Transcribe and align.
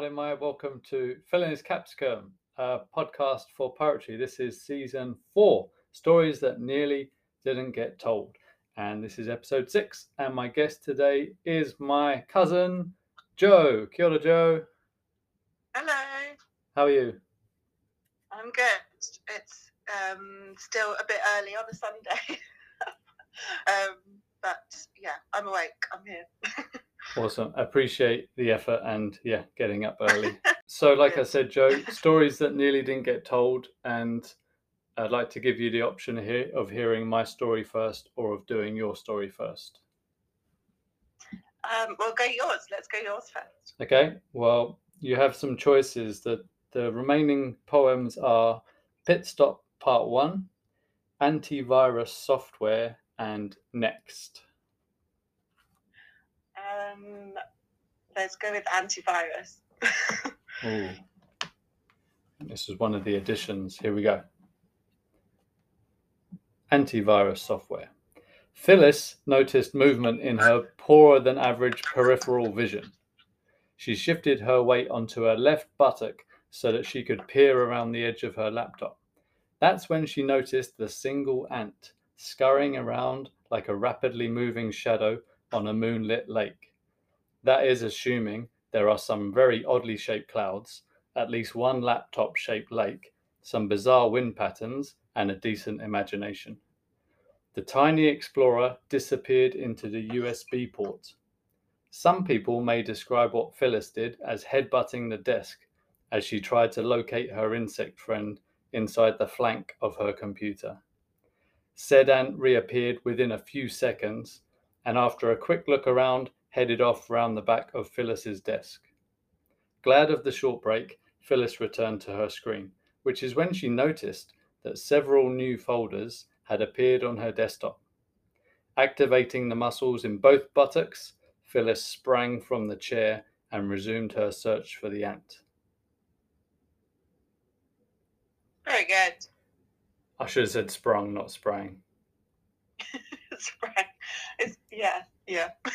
Kyoto, 0.00 0.08
know 0.08 0.16
my 0.16 0.30
heart 0.30 0.38
in 0.38 0.40
my 0.40 0.46
welcome 0.46 0.80
to 0.88 1.16
Phil 1.30 1.42
and 1.42 1.50
His 1.50 1.60
Capsicum, 1.60 2.32
a 2.56 2.78
podcast 2.96 3.44
for 3.54 3.74
poetry. 3.74 4.16
This 4.16 4.40
is 4.40 4.62
season 4.62 5.14
four, 5.34 5.68
stories 5.92 6.40
that 6.40 6.60
nearly 6.60 7.10
didn't 7.44 7.72
get 7.72 7.98
told. 7.98 8.34
And 8.78 9.04
this 9.04 9.18
is 9.18 9.28
episode 9.28 9.70
six. 9.70 10.06
And 10.18 10.34
my 10.34 10.48
guest 10.48 10.84
today 10.84 11.32
is 11.44 11.74
my 11.78 12.24
cousin, 12.32 12.94
Jo. 13.36 13.86
Kia 13.92 14.06
ora, 14.06 14.18
Jo. 14.18 14.62
Hello, 15.74 15.92
How 16.76 16.84
are 16.84 16.90
you? 16.90 17.20
I'm 18.32 18.50
good. 18.52 18.80
It's 19.36 19.70
um, 20.10 20.54
still 20.56 20.92
a 20.92 21.04
bit 21.06 21.20
early 21.36 21.56
on 21.56 21.64
a 21.70 21.74
Sunday. 21.74 22.20
um, 23.66 23.96
but 24.42 24.86
yeah, 24.98 25.20
I'm 25.34 25.46
awake. 25.46 25.84
I'm 25.92 26.06
here. 26.06 26.24
Awesome. 27.16 27.52
Appreciate 27.56 28.28
the 28.36 28.52
effort 28.52 28.80
and 28.84 29.18
yeah, 29.24 29.42
getting 29.56 29.84
up 29.84 29.98
early. 30.00 30.38
So, 30.72 30.92
like 30.94 31.18
I 31.18 31.24
said, 31.24 31.50
Jo, 31.50 31.82
stories 31.90 32.38
that 32.38 32.54
nearly 32.54 32.80
didn't 32.80 33.02
get 33.02 33.24
told. 33.24 33.66
And 33.84 34.24
I'd 34.96 35.10
like 35.10 35.28
to 35.30 35.40
give 35.40 35.58
you 35.58 35.68
the 35.68 35.82
option 35.82 36.16
here 36.16 36.48
of 36.54 36.70
hearing 36.70 37.08
my 37.08 37.24
story 37.24 37.64
first 37.64 38.10
or 38.14 38.34
of 38.34 38.46
doing 38.46 38.76
your 38.76 38.94
story 38.94 39.28
first. 39.28 39.80
Um, 41.64 41.96
well, 41.98 42.14
go 42.16 42.22
yours. 42.24 42.66
Let's 42.70 42.86
go 42.86 42.98
yours 43.02 43.24
first. 43.34 43.74
Okay, 43.82 44.14
well, 44.32 44.78
you 45.00 45.16
have 45.16 45.34
some 45.34 45.56
choices. 45.56 46.20
The, 46.20 46.44
the 46.70 46.92
remaining 46.92 47.56
poems 47.66 48.16
are 48.16 48.62
Pit 49.06 49.26
Stop 49.26 49.64
Part 49.80 50.08
1, 50.08 50.44
Antivirus 51.20 52.08
Software, 52.08 52.96
and 53.18 53.56
Next. 53.72 54.42
Um, 56.90 57.34
let's 58.16 58.36
go 58.36 58.52
with 58.52 58.64
antivirus. 58.64 59.58
Ooh. 60.64 60.88
This 62.40 62.68
is 62.68 62.78
one 62.78 62.94
of 62.94 63.04
the 63.04 63.16
additions. 63.16 63.76
Here 63.76 63.94
we 63.94 64.02
go. 64.02 64.22
Antivirus 66.72 67.38
software. 67.38 67.90
Phyllis 68.52 69.16
noticed 69.26 69.74
movement 69.74 70.20
in 70.20 70.38
her 70.38 70.72
poorer 70.76 71.20
than 71.20 71.38
average 71.38 71.82
peripheral 71.82 72.52
vision. 72.52 72.92
She 73.76 73.94
shifted 73.94 74.40
her 74.40 74.62
weight 74.62 74.88
onto 74.90 75.22
her 75.22 75.36
left 75.36 75.68
buttock 75.78 76.24
so 76.50 76.72
that 76.72 76.86
she 76.86 77.02
could 77.02 77.26
peer 77.28 77.62
around 77.62 77.92
the 77.92 78.04
edge 78.04 78.22
of 78.22 78.36
her 78.36 78.50
laptop. 78.50 78.98
That's 79.60 79.88
when 79.88 80.06
she 80.06 80.22
noticed 80.22 80.76
the 80.76 80.88
single 80.88 81.46
ant 81.50 81.92
scurrying 82.16 82.76
around 82.76 83.30
like 83.50 83.68
a 83.68 83.76
rapidly 83.76 84.28
moving 84.28 84.70
shadow 84.70 85.18
on 85.52 85.68
a 85.68 85.74
moonlit 85.74 86.28
lake. 86.28 86.69
That 87.42 87.66
is 87.66 87.82
assuming 87.82 88.48
there 88.72 88.88
are 88.88 88.98
some 88.98 89.32
very 89.32 89.64
oddly 89.64 89.96
shaped 89.96 90.30
clouds, 90.30 90.82
at 91.16 91.30
least 91.30 91.54
one 91.54 91.80
laptop 91.80 92.36
shaped 92.36 92.70
lake, 92.70 93.12
some 93.42 93.68
bizarre 93.68 94.10
wind 94.10 94.36
patterns, 94.36 94.96
and 95.16 95.30
a 95.30 95.36
decent 95.36 95.80
imagination. 95.80 96.58
The 97.54 97.62
tiny 97.62 98.06
explorer 98.06 98.78
disappeared 98.88 99.54
into 99.54 99.88
the 99.88 100.08
USB 100.10 100.72
port. 100.72 101.14
Some 101.90 102.24
people 102.24 102.60
may 102.60 102.82
describe 102.82 103.32
what 103.32 103.56
Phyllis 103.56 103.90
did 103.90 104.18
as 104.24 104.44
headbutting 104.44 105.10
the 105.10 105.16
desk 105.16 105.66
as 106.12 106.24
she 106.24 106.40
tried 106.40 106.72
to 106.72 106.82
locate 106.82 107.32
her 107.32 107.54
insect 107.54 107.98
friend 107.98 108.38
inside 108.72 109.18
the 109.18 109.26
flank 109.26 109.74
of 109.82 109.96
her 109.96 110.12
computer. 110.12 110.78
Said 111.74 112.08
ant 112.08 112.38
reappeared 112.38 112.98
within 113.04 113.32
a 113.32 113.38
few 113.38 113.68
seconds 113.68 114.42
and 114.84 114.96
after 114.96 115.30
a 115.30 115.36
quick 115.36 115.64
look 115.66 115.86
around, 115.86 116.30
headed 116.50 116.80
off 116.80 117.08
round 117.08 117.36
the 117.36 117.42
back 117.42 117.70
of 117.74 117.88
Phyllis's 117.88 118.40
desk. 118.40 118.82
Glad 119.82 120.10
of 120.10 120.24
the 120.24 120.32
short 120.32 120.62
break, 120.62 121.00
Phyllis 121.20 121.60
returned 121.60 122.00
to 122.02 122.12
her 122.12 122.28
screen, 122.28 122.72
which 123.02 123.22
is 123.22 123.34
when 123.34 123.52
she 123.52 123.68
noticed 123.68 124.34
that 124.62 124.78
several 124.78 125.30
new 125.30 125.56
folders 125.56 126.26
had 126.42 126.60
appeared 126.60 127.04
on 127.04 127.16
her 127.16 127.32
desktop. 127.32 127.80
Activating 128.76 129.48
the 129.48 129.54
muscles 129.54 130.04
in 130.04 130.18
both 130.18 130.52
buttocks, 130.54 131.14
Phyllis 131.42 131.84
sprang 131.84 132.40
from 132.40 132.66
the 132.68 132.76
chair 132.76 133.24
and 133.52 133.70
resumed 133.70 134.12
her 134.12 134.30
search 134.30 134.76
for 134.76 134.88
the 134.88 135.04
ant. 135.04 135.40
Very 138.64 138.84
good. 138.84 139.26
I 140.18 140.26
should 140.26 140.42
have 140.42 140.50
said 140.50 140.70
sprung, 140.70 141.14
not 141.14 141.30
sprang. 141.30 141.78
Sprang. 143.38 143.72
It's, 144.38 144.58
yeah, 144.70 145.02
yeah. 145.26 145.48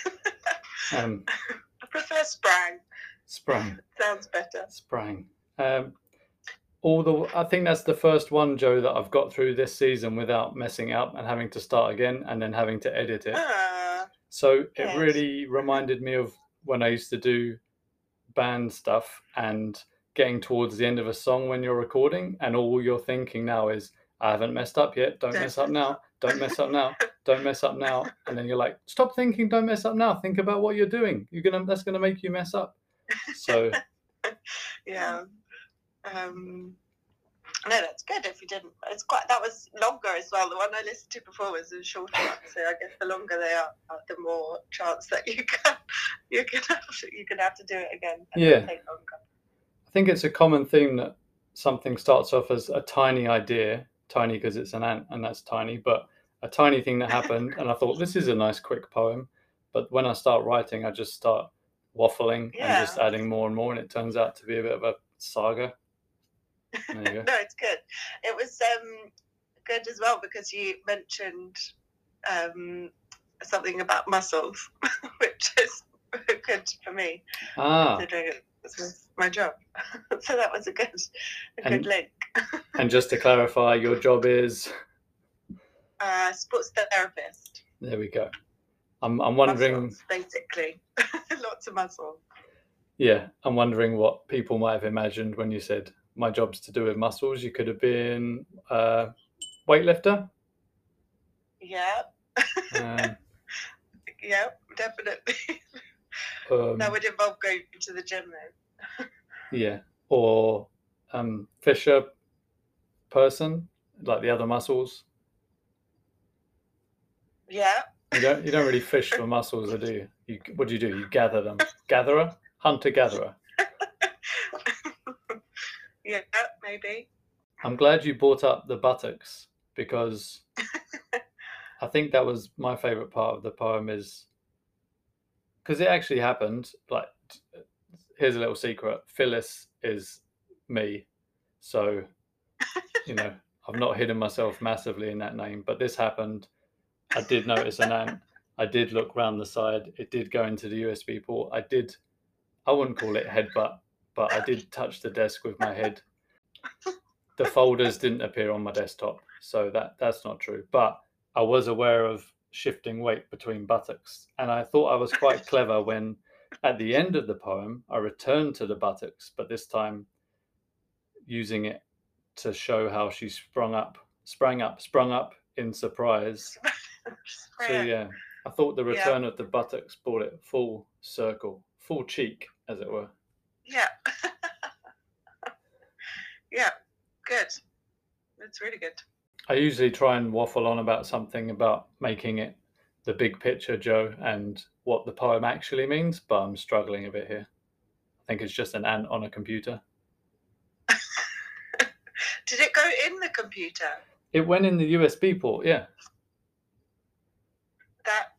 Um, 0.93 1.23
I 1.81 1.85
prefer 1.89 2.23
sprang. 2.23 2.79
sprung. 3.25 3.79
Sounds 4.01 4.27
better. 4.27 4.65
sprang. 4.69 5.25
Um, 5.57 5.93
all 6.81 7.01
the 7.01 7.27
I 7.37 7.43
think 7.43 7.65
that's 7.65 7.83
the 7.83 7.93
first 7.93 8.31
one, 8.31 8.57
Jo, 8.57 8.79
that 8.81 8.91
I've 8.91 9.09
got 9.11 9.33
through 9.33 9.55
this 9.55 9.73
season 9.73 10.15
without 10.15 10.55
messing 10.55 10.91
up 10.93 11.15
and 11.17 11.25
having 11.25 11.49
to 11.51 11.59
start 11.59 11.93
again 11.93 12.23
and 12.27 12.41
then 12.41 12.53
having 12.53 12.79
to 12.81 12.95
edit 12.95 13.25
it. 13.25 13.35
Ah, 13.35 14.07
So 14.29 14.59
it 14.61 14.69
Yes. 14.77 14.97
really 14.97 15.47
reminded 15.47 16.01
me 16.01 16.13
of 16.13 16.33
when 16.63 16.83
I 16.83 16.89
used 16.89 17.09
to 17.11 17.17
do 17.17 17.57
band 18.35 18.71
stuff 18.71 19.21
and 19.35 19.81
getting 20.13 20.39
towards 20.41 20.77
the 20.77 20.85
end 20.85 20.99
of 20.99 21.07
a 21.07 21.13
song 21.13 21.47
when 21.49 21.63
you're 21.63 21.75
recording, 21.75 22.37
and 22.39 22.55
all 22.55 22.81
you're 22.81 22.99
thinking 22.99 23.45
now 23.45 23.69
is, 23.69 23.91
I 24.21 24.31
haven't 24.31 24.53
messed 24.53 24.77
up 24.77 24.95
yet. 24.95 25.19
Don't 25.19 25.33
Don't 25.33 25.41
mess 25.41 25.57
up 25.57 25.69
now. 25.69 25.99
Don't 26.21 26.39
mess 26.39 26.57
up 26.59 26.71
now. 26.71 26.95
Don't 27.25 27.43
mess 27.43 27.63
up 27.63 27.77
now. 27.77 28.05
And 28.27 28.37
then 28.37 28.45
you're 28.45 28.57
like, 28.57 28.77
stop 28.85 29.15
thinking. 29.15 29.49
Don't 29.49 29.65
mess 29.65 29.83
up 29.83 29.95
now. 29.95 30.15
Think 30.15 30.37
about 30.37 30.61
what 30.61 30.75
you're 30.75 30.85
doing. 30.85 31.27
You're 31.31 31.43
gonna. 31.43 31.65
That's 31.65 31.83
gonna 31.83 31.99
make 31.99 32.21
you 32.23 32.29
mess 32.29 32.53
up. 32.53 32.77
So 33.35 33.71
yeah. 34.87 35.23
Um, 36.13 36.75
no, 37.67 37.81
that's 37.81 38.03
good. 38.03 38.25
If 38.25 38.41
you 38.41 38.47
didn't, 38.47 38.73
it's 38.91 39.03
quite. 39.03 39.27
That 39.27 39.41
was 39.41 39.67
longer 39.81 40.09
as 40.15 40.29
well. 40.31 40.49
The 40.49 40.55
one 40.55 40.69
I 40.73 40.83
listened 40.83 41.09
to 41.11 41.21
before 41.25 41.51
was 41.51 41.71
a 41.71 41.83
shorter 41.83 42.13
one. 42.13 42.37
So 42.53 42.61
I 42.61 42.73
guess 42.79 42.95
the 43.01 43.07
longer 43.07 43.39
they 43.39 43.53
are, 43.53 43.71
the 44.07 44.15
more 44.19 44.59
chance 44.69 45.07
that 45.07 45.27
you 45.27 45.43
can 45.43 45.75
you 46.29 46.45
can 46.45 46.61
have 46.67 46.87
to, 46.99 47.07
you 47.11 47.25
can 47.25 47.39
have 47.39 47.55
to 47.55 47.63
do 47.63 47.75
it 47.75 47.87
again. 47.93 48.25
Yeah. 48.35 48.59
Longer. 48.59 49.17
I 49.87 49.91
think 49.91 50.09
it's 50.09 50.25
a 50.25 50.29
common 50.29 50.65
theme 50.65 50.95
that 50.97 51.15
something 51.53 51.97
starts 51.97 52.33
off 52.33 52.51
as 52.51 52.69
a 52.69 52.81
tiny 52.81 53.27
idea, 53.27 53.87
tiny 54.09 54.33
because 54.33 54.57
it's 54.57 54.73
an 54.73 54.83
ant 54.83 55.07
and 55.09 55.23
that's 55.23 55.41
tiny, 55.41 55.77
but 55.77 56.07
a 56.45 56.47
tiny 56.49 56.81
thing 56.81 56.99
that 56.99 57.09
happened. 57.11 57.55
and 57.57 57.69
I 57.69 57.73
thought, 57.73 57.97
this 57.99 58.15
is 58.15 58.27
a 58.27 58.35
nice, 58.35 58.59
quick 58.59 58.89
poem. 58.91 59.27
But 59.73 59.91
when 59.91 60.05
I 60.05 60.13
start 60.13 60.45
writing, 60.45 60.85
I 60.85 60.91
just 60.91 61.13
start 61.13 61.49
waffling 61.97 62.51
and 62.59 62.85
just 62.85 62.97
adding 62.99 63.27
more 63.27 63.47
and 63.47 63.55
more. 63.55 63.71
And 63.73 63.79
it 63.81 63.89
turns 63.89 64.15
out 64.15 64.35
to 64.37 64.45
be 64.45 64.57
a 64.59 64.63
bit 64.63 64.71
of 64.71 64.83
a 64.83 64.93
saga. 65.17 65.73
There 66.89 66.97
you 67.01 67.03
go. 67.03 67.23
no, 67.27 67.33
it's 67.41 67.55
good. 67.55 67.77
It 68.23 68.35
was 68.35 68.59
um, 68.61 69.11
good 69.65 69.87
as 69.89 69.99
well 70.01 70.19
because 70.21 70.53
you 70.53 70.75
mentioned 70.87 71.57
um, 72.31 72.89
something 73.43 73.81
about 73.81 74.07
muscles, 74.07 74.69
which 75.19 75.51
is 75.59 75.83
good 76.45 76.63
for 76.83 76.93
me 76.93 77.23
Ah, 77.57 77.97
considering 77.97 78.27
it 78.29 78.45
was 78.63 79.07
my 79.17 79.29
job. 79.29 79.53
so 80.21 80.35
that 80.35 80.51
was 80.53 80.67
a 80.67 80.71
good, 80.71 80.93
a 81.63 81.69
good 81.69 81.85
link. 81.85 82.09
and 82.79 82.89
just 82.89 83.09
to 83.09 83.17
clarify, 83.17 83.73
your 83.75 83.99
job 83.99 84.25
is 84.25 84.71
Uh, 85.99 86.31
sports 86.33 86.71
therapist. 86.75 87.63
there 87.81 87.97
we 87.99 88.09
go. 88.09 88.29
I'm, 89.01 89.21
I'm 89.21 89.35
wondering, 89.35 89.73
Muscles, 89.85 90.03
basically, 90.09 90.79
lots 91.43 91.67
of 91.67 91.73
muscle. 91.75 92.19
yeah, 92.97 93.27
I'm 93.43 93.55
wondering 93.55 93.97
what 93.97 94.27
people 94.27 94.57
might 94.57 94.73
have 94.73 94.83
imagined 94.83 95.35
when 95.35 95.51
you 95.51 95.59
said 95.59 95.91
my 96.15 96.29
job's 96.31 96.59
to 96.61 96.71
do 96.71 96.83
with 96.85 96.97
muscles. 96.97 97.43
You 97.43 97.51
could 97.51 97.67
have 97.67 97.79
been 97.79 98.45
a 98.69 99.07
weightlifter. 99.69 100.29
Yeah, 101.61 102.01
Um, 102.75 103.17
yeah, 104.23 104.45
definitely. 104.75 105.35
um, 106.51 106.77
that 106.77 106.91
would 106.91 107.03
involve 107.05 107.39
going 107.41 107.61
to 107.81 107.93
the 107.93 108.01
gym 108.03 108.25
then. 108.99 109.07
yeah, 109.51 109.79
or 110.09 110.67
um, 111.13 111.47
Fisher 111.61 112.03
person, 113.09 113.67
like 114.03 114.21
the 114.21 114.29
other 114.29 114.47
muscles. 114.47 115.03
Yeah, 117.49 117.81
You 118.13 118.21
don't 118.21 118.45
you 118.45 118.51
don't 118.51 118.65
really 118.65 118.79
fish 118.79 119.11
for 119.11 119.27
mussels, 119.27 119.73
do 119.73 119.91
you? 119.93 120.07
you? 120.27 120.39
What 120.55 120.67
do 120.67 120.73
you 120.73 120.79
do? 120.79 120.97
You 120.97 121.07
gather 121.09 121.41
them. 121.41 121.57
Gatherer, 121.87 122.35
hunter 122.57 122.89
gatherer. 122.89 123.35
yeah, 126.03 126.21
maybe. 126.63 127.07
I'm 127.63 127.75
glad 127.75 128.05
you 128.05 128.15
brought 128.15 128.43
up 128.43 128.67
the 128.67 128.77
buttocks 128.77 129.47
because 129.75 130.41
I 131.81 131.87
think 131.87 132.11
that 132.11 132.25
was 132.25 132.49
my 132.57 132.75
favorite 132.75 133.11
part 133.11 133.35
of 133.35 133.43
the 133.43 133.51
poem 133.51 133.89
is 133.89 134.25
because 135.63 135.81
it 135.81 135.87
actually 135.87 136.19
happened. 136.19 136.71
Like, 136.89 137.07
here's 138.17 138.35
a 138.35 138.39
little 138.39 138.55
secret: 138.55 139.01
Phyllis 139.07 139.67
is 139.83 140.21
me, 140.67 141.05
so 141.59 142.03
you 143.05 143.15
know 143.15 143.33
I've 143.67 143.79
not 143.79 143.97
hidden 143.97 144.17
myself 144.17 144.61
massively 144.61 145.09
in 145.09 145.17
that 145.19 145.35
name. 145.35 145.63
But 145.65 145.79
this 145.79 145.95
happened. 145.95 146.47
I 147.15 147.21
did 147.21 147.47
notice 147.47 147.79
an 147.79 147.91
ant. 147.91 148.19
I 148.57 148.65
did 148.65 148.91
look 148.91 149.15
round 149.15 149.39
the 149.39 149.45
side. 149.45 149.93
It 149.97 150.11
did 150.11 150.31
go 150.31 150.45
into 150.45 150.69
the 150.69 150.83
USB 150.83 151.23
port. 151.23 151.49
I 151.53 151.61
did 151.61 151.95
I 152.67 152.71
wouldn't 152.71 152.97
call 152.97 153.15
it 153.15 153.27
headbutt, 153.27 153.79
but 154.15 154.33
I 154.33 154.39
did 154.43 154.71
touch 154.71 155.01
the 155.01 155.09
desk 155.09 155.43
with 155.43 155.59
my 155.59 155.73
head. 155.73 156.01
The 157.37 157.45
folders 157.45 157.97
didn't 157.97 158.21
appear 158.21 158.51
on 158.51 158.63
my 158.63 158.71
desktop, 158.71 159.19
so 159.39 159.69
that 159.69 159.95
that's 159.99 160.25
not 160.25 160.39
true. 160.39 160.63
But 160.71 160.99
I 161.35 161.41
was 161.41 161.67
aware 161.67 162.05
of 162.05 162.25
shifting 162.51 163.01
weight 163.01 163.29
between 163.29 163.65
buttocks, 163.65 164.27
and 164.39 164.49
I 164.49 164.63
thought 164.63 164.93
I 164.93 164.95
was 164.95 165.11
quite 165.11 165.45
clever 165.45 165.81
when, 165.81 166.15
at 166.63 166.79
the 166.79 166.95
end 166.95 167.15
of 167.15 167.27
the 167.27 167.35
poem, 167.35 167.83
I 167.89 167.97
returned 167.97 168.55
to 168.55 168.65
the 168.65 168.75
buttocks, 168.75 169.31
but 169.35 169.47
this 169.47 169.67
time 169.67 170.05
using 171.27 171.65
it 171.65 171.83
to 172.37 172.53
show 172.53 172.89
how 172.89 173.09
she 173.09 173.29
sprung 173.29 173.75
up, 173.75 173.97
sprang 174.23 174.61
up, 174.61 174.81
sprung 174.81 175.11
up 175.11 175.35
in 175.57 175.71
surprise. 175.71 176.57
So 177.67 177.81
yeah, 177.81 178.07
I 178.45 178.49
thought 178.49 178.75
the 178.75 178.83
Yeah. 178.83 178.91
return 178.99 179.23
of 179.23 179.37
the 179.37 179.43
buttocks 179.43 179.95
brought 179.95 180.21
it 180.21 180.39
full 180.43 180.87
circle, 181.01 181.63
full 181.79 182.03
cheek, 182.03 182.47
as 182.67 182.79
it 182.79 182.91
were. 182.91 183.09
Yeah. 183.65 183.87
yeah. 186.51 186.69
Good. 187.25 187.47
That's 188.37 188.61
really 188.61 188.77
good. 188.77 189.01
I 189.47 189.53
usually 189.53 189.91
try 189.91 190.17
and 190.17 190.31
waffle 190.33 190.67
on 190.67 190.79
about 190.79 191.05
something 191.07 191.51
about 191.51 191.87
making 191.99 192.39
it 192.39 192.55
the 193.03 193.13
big 193.13 193.39
picture, 193.39 193.77
Jo, 193.77 194.13
and 194.21 194.63
what 194.83 195.05
the 195.05 195.11
poem 195.11 195.43
actually 195.43 195.85
means, 195.85 196.19
but 196.19 196.41
I'm 196.41 196.57
struggling 196.57 197.05
a 197.05 197.11
bit 197.11 197.27
here. 197.27 197.47
I 197.47 198.23
think 198.27 198.41
it's 198.41 198.53
just 198.53 198.73
an 198.73 198.85
ant 198.85 199.07
on 199.07 199.23
a 199.23 199.29
computer. 199.29 199.79
Did 202.47 202.59
it 202.59 202.73
go 202.73 202.83
in 203.05 203.19
the 203.19 203.29
computer? 203.29 203.89
It 204.33 204.41
went 204.41 204.65
in 204.65 204.77
the 204.77 204.95
USB 204.95 205.39
port, 205.39 205.65
yeah. 205.65 205.85
That 208.05 208.29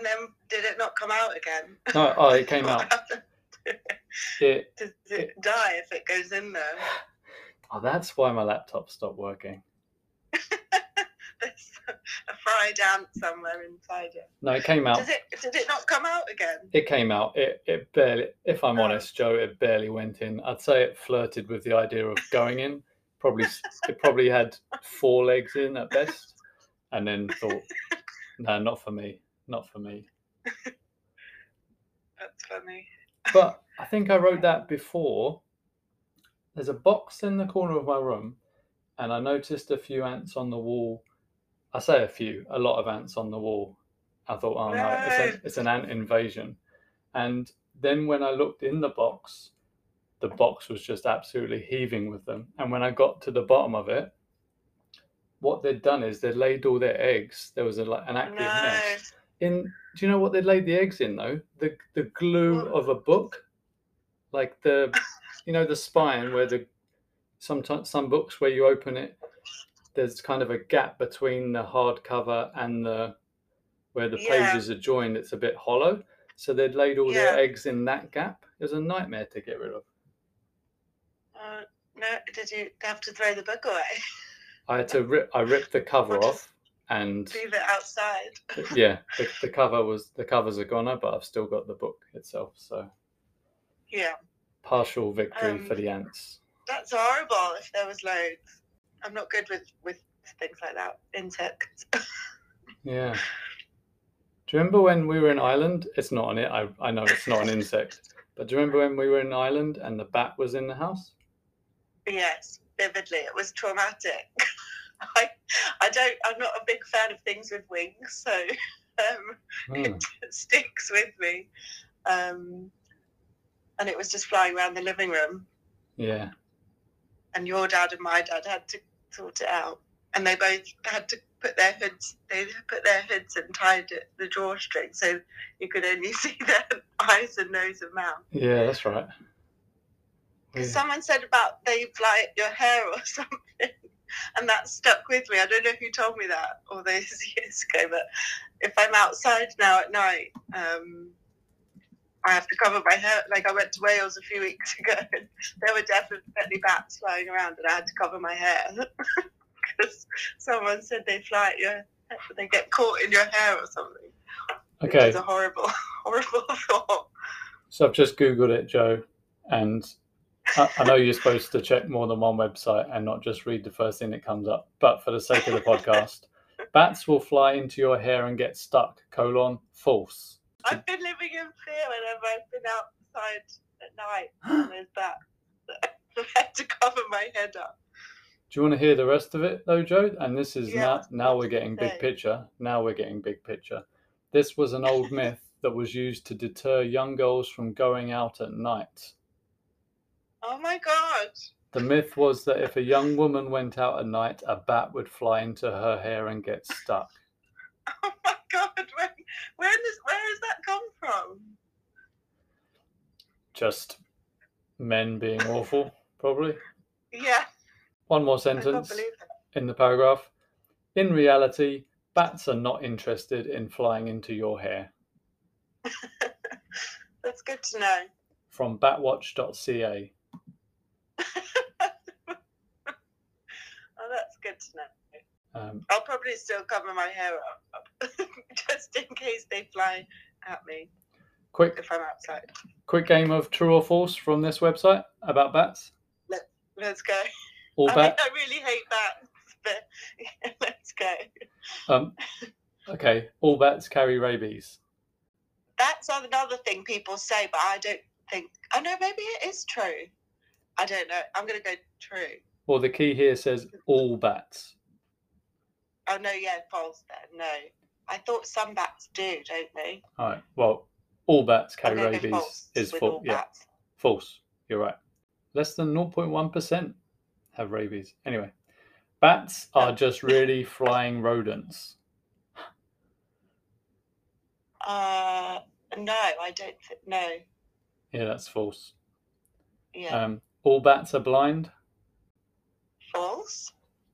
and 0.00 0.06
then 0.06 0.28
did 0.48 0.64
it 0.64 0.78
not 0.78 0.96
come 0.98 1.10
out 1.10 1.36
again? 1.36 1.76
No, 1.94 2.14
oh, 2.16 2.28
oh, 2.28 2.28
it 2.30 2.46
came 2.46 2.66
out. 2.66 2.90
It, 4.40 4.74
Does 4.78 4.90
it 5.10 5.34
die 5.42 5.74
if 5.74 5.92
it 5.92 6.06
goes 6.06 6.32
in 6.32 6.52
there? 6.54 6.62
oh, 7.70 7.80
that's 7.80 8.16
why 8.16 8.32
my 8.32 8.42
laptop 8.42 8.88
stopped 8.88 9.18
working. 9.18 9.62
There's 10.32 11.70
a 11.88 12.36
fried 12.36 12.78
ant 12.94 13.08
somewhere 13.12 13.62
inside 13.62 14.10
it. 14.14 14.30
No, 14.40 14.52
it 14.52 14.64
came 14.64 14.86
out. 14.86 14.96
Does 14.96 15.10
it 15.10 15.20
did 15.42 15.54
it 15.54 15.66
not 15.68 15.86
come 15.86 16.06
out 16.06 16.22
again? 16.32 16.58
It 16.72 16.86
came 16.86 17.10
out. 17.12 17.36
It, 17.36 17.62
it 17.66 17.92
barely, 17.92 18.28
if 18.46 18.64
I'm 18.64 18.78
Oh. 18.78 18.84
honest, 18.84 19.14
Jo, 19.14 19.34
it 19.34 19.58
barely 19.58 19.90
went 19.90 20.22
in. 20.22 20.40
I'd 20.40 20.60
say 20.62 20.82
it 20.82 20.96
flirted 20.96 21.48
with 21.48 21.62
the 21.64 21.74
idea 21.74 22.06
of 22.06 22.16
going 22.30 22.60
in. 22.60 22.82
Probably, 23.18 23.44
it 23.88 23.98
probably 23.98 24.30
had 24.30 24.56
four 24.82 25.26
legs 25.26 25.56
in 25.56 25.76
at 25.76 25.90
best, 25.90 26.34
and 26.92 27.06
then 27.06 27.28
thought, 27.38 27.62
no, 28.38 28.58
not 28.58 28.82
for 28.82 28.90
me, 28.92 29.20
not 29.50 29.68
for 29.68 29.78
me. 29.78 30.06
That's 32.18 32.44
funny. 32.48 32.86
But 33.32 33.62
I 33.78 33.84
think 33.84 34.10
I 34.10 34.16
wrote 34.16 34.40
that 34.42 34.68
before. 34.68 35.42
There's 36.54 36.68
a 36.68 36.74
box 36.74 37.22
in 37.22 37.36
the 37.36 37.46
corner 37.46 37.78
of 37.78 37.86
my 37.86 37.98
room, 37.98 38.36
and 38.98 39.12
I 39.12 39.20
noticed 39.20 39.70
a 39.70 39.78
few 39.78 40.04
ants 40.04 40.36
on 40.36 40.50
the 40.50 40.58
wall. 40.58 41.04
I 41.72 41.78
say 41.78 42.02
a 42.02 42.08
few, 42.08 42.44
a 42.50 42.58
lot 42.58 42.80
of 42.80 42.88
ants 42.88 43.16
on 43.16 43.30
the 43.30 43.38
wall. 43.38 43.76
I 44.28 44.36
thought, 44.36 44.56
oh 44.56 44.74
no, 44.74 45.04
it's, 45.06 45.18
a, 45.18 45.40
it's 45.46 45.56
an 45.58 45.68
ant 45.68 45.90
invasion. 45.90 46.56
And 47.14 47.50
then 47.80 48.06
when 48.06 48.22
I 48.22 48.30
looked 48.30 48.62
in 48.62 48.80
the 48.80 48.90
box, 48.90 49.50
the 50.20 50.28
box 50.28 50.68
was 50.68 50.82
just 50.82 51.06
absolutely 51.06 51.60
heaving 51.60 52.10
with 52.10 52.24
them. 52.24 52.48
And 52.58 52.70
when 52.70 52.82
I 52.82 52.90
got 52.90 53.22
to 53.22 53.30
the 53.30 53.42
bottom 53.42 53.74
of 53.74 53.88
it, 53.88 54.12
what 55.40 55.62
they'd 55.62 55.82
done 55.82 56.02
is 56.02 56.20
they'd 56.20 56.34
laid 56.36 56.66
all 56.66 56.78
their 56.78 57.00
eggs. 57.00 57.52
There 57.54 57.64
was 57.64 57.78
a, 57.78 57.84
like 57.84 58.04
an 58.06 58.16
active 58.16 58.40
No. 58.40 58.62
nest 58.62 59.14
in 59.40 59.72
do 59.96 60.06
you 60.06 60.10
know 60.10 60.18
what 60.18 60.32
they 60.32 60.42
laid 60.42 60.66
the 60.66 60.74
eggs 60.74 61.00
in 61.00 61.16
though? 61.16 61.40
The 61.58 61.76
the 61.94 62.04
glue 62.14 62.68
of 62.68 62.88
a 62.88 62.94
book? 62.94 63.44
Like 64.32 64.60
the 64.62 64.94
you 65.46 65.52
know 65.52 65.64
the 65.64 65.76
spine 65.76 66.32
where 66.32 66.46
the 66.46 66.66
sometimes 67.38 67.88
some 67.90 68.08
books 68.08 68.40
where 68.40 68.50
you 68.50 68.66
open 68.66 68.96
it 68.96 69.18
there's 69.94 70.20
kind 70.20 70.42
of 70.42 70.50
a 70.50 70.58
gap 70.58 70.98
between 70.98 71.52
the 71.52 71.62
hardcover 71.64 72.50
and 72.54 72.84
the 72.86 73.16
where 73.92 74.08
the 74.08 74.18
Yeah. 74.18 74.28
pages 74.46 74.70
are 74.70 74.78
joined 74.78 75.16
it's 75.16 75.32
a 75.32 75.36
bit 75.36 75.56
hollow. 75.56 76.02
So 76.36 76.54
they'd 76.54 76.74
laid 76.74 76.98
all 76.98 77.12
their 77.12 77.36
eggs 77.38 77.66
in 77.66 77.84
that 77.86 78.12
gap. 78.12 78.46
It 78.60 78.64
was 78.64 78.72
a 78.72 78.80
nightmare 78.80 79.26
to 79.26 79.40
get 79.40 79.58
rid 79.58 79.72
of. 79.74 79.82
Uh, 81.34 81.62
no, 81.96 82.06
did 82.32 82.50
you 82.50 82.70
have 82.82 83.00
to 83.02 83.12
throw 83.12 83.34
the 83.34 83.42
book 83.42 83.64
away? 83.64 83.82
i 84.68 84.76
had 84.78 84.88
to 84.88 85.02
rip 85.12 85.30
i 85.34 85.40
ripped 85.40 85.72
the 85.72 85.80
cover 85.80 86.16
off 86.18 86.52
and 86.90 87.32
Leave 87.34 87.54
it 87.54 87.62
outside. 87.72 88.66
yeah 88.76 88.98
the, 89.18 89.28
the 89.42 89.48
cover 89.48 89.84
was 89.84 90.10
the 90.16 90.24
covers 90.24 90.58
are 90.58 90.64
gone 90.64 90.98
but 91.00 91.14
i've 91.14 91.24
still 91.24 91.46
got 91.46 91.66
the 91.66 91.74
book 91.74 91.98
itself 92.14 92.52
so 92.56 92.86
Yeah, 93.90 94.12
partial 94.62 95.12
victory 95.12 95.58
for 95.58 95.74
Um, 95.74 95.80
the 95.80 95.88
ants 95.88 96.40
that's 96.68 96.92
horrible. 96.94 97.56
If 97.58 97.72
there 97.72 97.86
was 97.86 98.04
loads, 98.04 98.62
I'm 99.02 99.12
not 99.12 99.28
good 99.30 99.48
with 99.50 99.64
with 99.82 100.00
things 100.38 100.56
like 100.62 100.74
that. 100.74 100.98
Insects. 101.14 101.84
Yeah. 102.84 103.12
Do 104.46 104.56
you 104.56 104.58
remember 104.58 104.80
when 104.80 105.06
we 105.06 105.20
were 105.20 105.30
in 105.30 105.38
Ireland? 105.38 105.86
It's 105.96 106.10
not 106.12 106.24
on 106.26 106.38
it. 106.38 106.50
I, 106.50 106.68
I 106.80 106.90
know 106.90 107.04
it's 107.04 107.28
not 107.28 107.42
an 107.42 107.50
insect. 107.50 108.00
But 108.36 108.46
do 108.48 108.54
you 108.54 108.60
remember 108.60 108.78
when 108.78 108.96
we 108.96 109.08
were 109.08 109.20
in 109.20 109.34
Ireland 109.34 109.76
and 109.76 110.00
the 110.00 110.04
bat 110.06 110.32
was 110.38 110.54
in 110.54 110.66
the 110.66 110.74
house? 110.74 111.12
yes, 112.06 112.60
vividly. 112.78 113.18
It 113.18 113.34
was 113.34 113.52
traumatic. 113.52 114.30
I 115.16 115.28
I 115.80 115.88
don't. 115.90 116.14
I'm 116.26 116.38
not 116.38 116.50
a 116.56 116.64
big 116.66 116.84
fan 116.86 117.12
of 117.12 117.18
things 117.24 117.50
with 117.50 117.62
wings, 117.70 118.22
so 118.24 118.32
um, 118.98 119.36
Hmm. 119.68 119.84
it 119.84 120.04
sticks 120.30 120.90
with 120.90 121.10
me. 121.18 121.48
Um, 122.06 122.70
and 123.78 123.88
it 123.88 123.96
was 123.96 124.08
just 124.08 124.26
flying 124.26 124.56
around 124.56 124.74
the 124.76 124.82
living 124.82 125.10
room, 125.10 125.46
Yeah. 125.96 126.30
and 127.34 127.46
your 127.48 127.66
dad 127.68 127.92
and 127.92 128.00
my 128.00 128.20
dad 128.22 128.44
had 128.46 128.68
to 128.68 128.80
sort 129.10 129.40
it 129.40 129.48
out, 129.48 129.80
and 130.14 130.26
they 130.26 130.36
both 130.36 130.62
had 130.84 131.08
to 131.08 131.16
put 131.40 131.56
their 131.56 131.72
hoods. 131.72 132.16
They 132.30 132.46
put 132.68 132.84
their 132.84 133.02
hoods 133.02 133.36
and 133.36 133.54
tied 133.54 133.90
it, 133.90 134.10
the 134.18 134.28
drawstring, 134.28 134.90
so 134.92 135.20
you 135.60 135.68
could 135.68 135.84
only 135.84 136.12
see 136.22 136.36
their 136.46 136.64
eyes 137.00 137.38
and 137.38 137.50
nose 137.50 137.80
and 137.82 137.92
mouth. 137.94 138.22
Yeah, 138.32 138.64
that's 138.66 138.84
right. 138.84 139.06
Yeah. 140.54 140.64
someone 140.64 141.00
said 141.00 141.22
about 141.22 141.64
they 141.64 141.86
fly 141.96 142.24
at 142.28 142.36
your 142.36 142.50
hair 142.52 142.86
or 142.88 143.00
something, 143.04 143.70
and 144.38 144.48
that 144.48 144.68
stuck 144.68 145.02
with 145.08 145.24
me. 145.30 145.38
I 145.38 145.46
don't 145.46 145.64
know 145.64 145.72
who 145.78 145.90
told 145.90 146.16
me 146.16 146.26
that 146.26 146.62
all 146.70 146.82
those 146.82 147.12
years 147.36 147.64
ago, 147.72 147.88
but 147.90 148.02
if 148.60 148.72
I'm 148.78 148.94
outside 148.94 149.48
now 149.58 149.80
at 149.80 149.92
night, 149.92 150.28
um, 150.54 151.10
I 152.24 152.32
have 152.32 152.46
to 152.46 152.56
cover 152.62 152.82
my 152.88 152.96
hair. 152.96 153.22
Like 153.30 153.48
I 153.48 153.52
went 153.52 153.72
to 153.72 153.80
Wales 153.82 154.16
a 154.16 154.22
few 154.22 154.40
weeks 154.40 154.78
ago, 154.78 154.94
and 155.12 155.26
there 155.60 155.74
were 155.74 155.82
definitely 155.82 156.60
bats 156.62 156.98
flying 156.98 157.28
around, 157.28 157.56
and 157.58 157.66
I 157.68 157.72
had 157.72 157.86
to 157.86 157.92
cover 158.00 158.18
my 158.20 158.34
hair 158.34 158.64
because 159.78 160.06
someone 160.38 160.82
said 160.82 161.04
they 161.06 161.22
fly 161.22 161.50
at 161.50 161.58
your, 161.58 161.86
they 162.36 162.48
get 162.48 162.70
caught 162.70 163.00
in 163.02 163.12
your 163.12 163.24
hair 163.24 163.56
or 163.56 163.66
something. 163.66 164.10
Okay. 164.82 165.08
it's 165.08 165.16
a 165.16 165.22
horrible, 165.22 165.66
horrible 166.04 166.44
thought. 166.68 167.08
So 167.68 167.86
I've 167.86 167.92
just 167.92 168.16
Googled 168.16 168.50
it, 168.50 168.66
Jo. 168.66 169.02
And 169.50 169.84
I, 170.56 170.84
know 170.84 170.96
you're 170.96 171.14
supposed 171.14 171.52
to 171.52 171.60
check 171.60 171.88
more 171.88 172.06
than 172.06 172.20
one 172.20 172.36
website 172.36 172.88
and 172.92 173.04
not 173.04 173.22
just 173.22 173.46
read 173.46 173.64
the 173.64 173.70
first 173.70 173.98
thing 173.98 174.10
that 174.10 174.24
comes 174.24 174.48
up. 174.48 174.68
But 174.80 175.02
for 175.04 175.10
the 175.10 175.20
sake 175.20 175.46
of 175.46 175.54
the 175.54 175.60
podcast, 175.60 176.22
bats 176.72 177.06
will 177.06 177.20
fly 177.20 177.54
into 177.54 177.80
your 177.80 177.98
hair 177.98 178.26
and 178.26 178.36
get 178.36 178.56
stuck. 178.56 179.00
Colon 179.10 179.58
false. 179.72 180.38
I've 180.64 180.84
been 180.86 181.00
living 181.00 181.30
in 181.32 181.48
fear 181.64 181.84
whenever 181.88 182.26
I've 182.26 182.50
been 182.50 182.62
outside 182.68 183.42
at 183.82 183.96
night 183.96 184.28
and 184.62 184.70
there's 184.70 184.86
bats. 184.94 185.24
I've 186.18 186.26
had 186.36 186.54
to 186.54 186.64
cover 186.64 187.00
my 187.10 187.28
head 187.34 187.56
up. 187.56 187.78
Do 188.50 188.58
you 188.58 188.62
want 188.62 188.72
to 188.74 188.78
hear 188.78 188.96
the 188.96 189.06
rest 189.06 189.34
of 189.34 189.44
it 189.44 189.64
though, 189.66 189.82
Jo? 189.82 190.10
And 190.18 190.36
this 190.36 190.56
is 190.56 190.74
Yeah, 190.74 190.80
now 190.80 191.02
now 191.10 191.38
we're 191.38 191.48
getting 191.48 191.76
big 191.76 191.92
say? 191.92 191.98
picture. 191.98 192.44
Now 192.58 192.82
we're 192.82 192.94
getting 192.94 193.20
big 193.20 193.44
picture. 193.44 193.82
This 194.32 194.56
was 194.56 194.72
an 194.72 194.84
old 194.84 195.12
myth 195.12 195.40
that 195.62 195.70
was 195.70 195.94
used 195.94 196.26
to 196.26 196.34
deter 196.34 196.82
young 196.82 197.14
girls 197.14 197.48
from 197.48 197.72
going 197.72 198.10
out 198.10 198.40
at 198.40 198.52
night. 198.52 199.12
Oh 200.42 200.58
my 200.58 200.78
god. 200.78 201.30
The 201.72 201.80
myth 201.80 202.16
was 202.16 202.44
that 202.44 202.60
if 202.62 202.76
a 202.76 202.82
young 202.82 203.16
woman 203.16 203.50
went 203.50 203.78
out 203.78 204.00
at 204.00 204.06
night, 204.06 204.42
a 204.46 204.56
bat 204.56 204.92
would 204.92 205.08
fly 205.08 205.42
into 205.42 205.70
her 205.70 206.00
hair 206.02 206.28
and 206.28 206.42
get 206.44 206.66
stuck. 206.66 207.10
Oh 208.04 208.12
my 208.24 208.34
god. 208.52 208.70
When, 208.76 209.08
where, 209.56 209.70
does, 209.70 209.98
where 210.04 210.18
has 210.18 210.40
that 210.40 210.62
come 210.64 210.82
from? 210.98 211.40
Just 213.52 213.98
men 214.78 215.18
being 215.18 215.42
awful, 215.48 215.92
probably. 216.18 216.56
Yeah, 217.12 217.44
One 218.06 218.24
more 218.24 218.38
sentence 218.38 218.92
in 219.54 219.66
the 219.66 219.74
paragraph. 219.74 220.30
In 220.96 221.12
reality, 221.12 221.84
bats 222.14 222.48
are 222.48 222.54
not 222.54 222.84
interested 222.84 223.46
in 223.46 223.68
flying 223.68 224.08
into 224.08 224.34
your 224.34 224.60
hair. 224.60 224.92
That's 227.24 227.42
good 227.42 227.62
to 227.72 227.80
know. 227.80 228.02
From 228.50 228.78
batwatch.ca. 228.78 230.12
Oh, 234.00 234.08
that's 234.10 234.38
good 234.42 234.58
to 234.58 234.76
know. 234.78 235.60
Um, 235.60 235.84
I'll 235.90 236.00
probably 236.00 236.34
still 236.36 236.62
cover 236.62 236.94
my 236.94 237.08
hair 237.08 237.32
up 237.34 238.10
just 238.68 238.96
in 238.96 239.14
case 239.14 239.46
they 239.50 239.68
fly 239.72 240.06
at 240.48 240.60
me. 240.66 240.88
Quick, 241.52 241.74
if 241.78 241.90
I'm 241.90 242.00
outside. 242.00 242.46
quick 242.86 243.06
game 243.06 243.30
of 243.30 243.50
true 243.50 243.74
or 243.74 243.82
false 243.82 244.14
from 244.14 244.40
this 244.40 244.60
website 244.60 245.04
about 245.22 245.52
bats. 245.52 245.92
Let's 246.76 247.02
go. 247.02 247.20
All 247.76 247.90
I, 247.90 247.94
mean, 247.94 248.04
bats. 248.04 248.22
I 248.24 248.28
really 248.34 248.62
hate 248.62 248.88
that, 248.90 249.12
but 249.64 250.56
let's 250.62 250.92
go. 250.92 251.12
Um, 251.88 252.12
okay, 252.88 253.28
all 253.40 253.58
bats 253.58 253.88
carry 253.88 254.18
rabies. 254.18 254.78
That's 255.78 256.08
another 256.08 256.56
thing 256.64 256.84
people 256.84 257.16
say, 257.18 257.48
but 257.52 257.60
I 257.62 257.78
don't 257.82 258.00
think. 258.30 258.50
Oh 258.74 258.80
no, 258.80 258.94
maybe 259.00 259.22
it 259.22 259.48
is 259.48 259.64
true. 259.64 260.06
I 260.80 260.86
don't 260.86 261.08
know. 261.08 261.20
I'm 261.34 261.46
gonna 261.46 261.60
go 261.60 261.72
true. 262.00 262.36
Well, 262.66 262.78
the 262.78 262.88
key 262.88 263.12
here 263.14 263.36
says 263.36 263.66
all 263.86 264.16
bats. 264.16 264.76
Oh 266.08 266.16
no, 266.16 266.32
yeah, 266.32 266.56
false 266.70 267.04
then. 267.08 267.38
No, 267.38 267.52
I 268.08 268.16
thought 268.18 268.46
some 268.46 268.72
bats 268.72 269.10
do, 269.12 269.36
don't 269.46 269.68
they? 269.76 270.02
All 270.18 270.30
right. 270.30 270.42
Well, 270.56 270.88
all 271.26 271.42
bats 271.44 271.76
carry 271.76 271.96
gonna 271.96 272.10
rabies 272.12 272.30
false 272.30 272.70
is 272.74 272.92
false. 272.92 273.22
Yeah, 273.26 273.34
bats. 273.34 273.66
false. 273.96 274.40
You're 274.70 274.78
right. 274.78 274.94
Less 275.52 275.74
than 275.74 275.92
0.1% 275.94 276.94
have 277.52 277.72
rabies. 277.72 278.14
Anyway, 278.24 278.50
bats 279.20 279.66
are 279.74 279.90
Oh. 279.90 279.94
just 279.94 280.22
really 280.22 280.64
flying 280.64 281.20
rodents. 281.20 281.96
Uh, 284.86 285.58
no, 285.98 286.12
I 286.14 286.52
don't. 286.52 286.74
Th- 286.88 287.00
no, 287.06 287.28
Yeah, 288.12 288.24
that's 288.24 288.48
false. 288.48 288.94
yeah, 289.92 290.24
Um, 290.24 290.40
all 290.62 290.80
bats 290.80 291.14
are 291.14 291.20
blind. 291.20 291.70
false. 293.12 293.72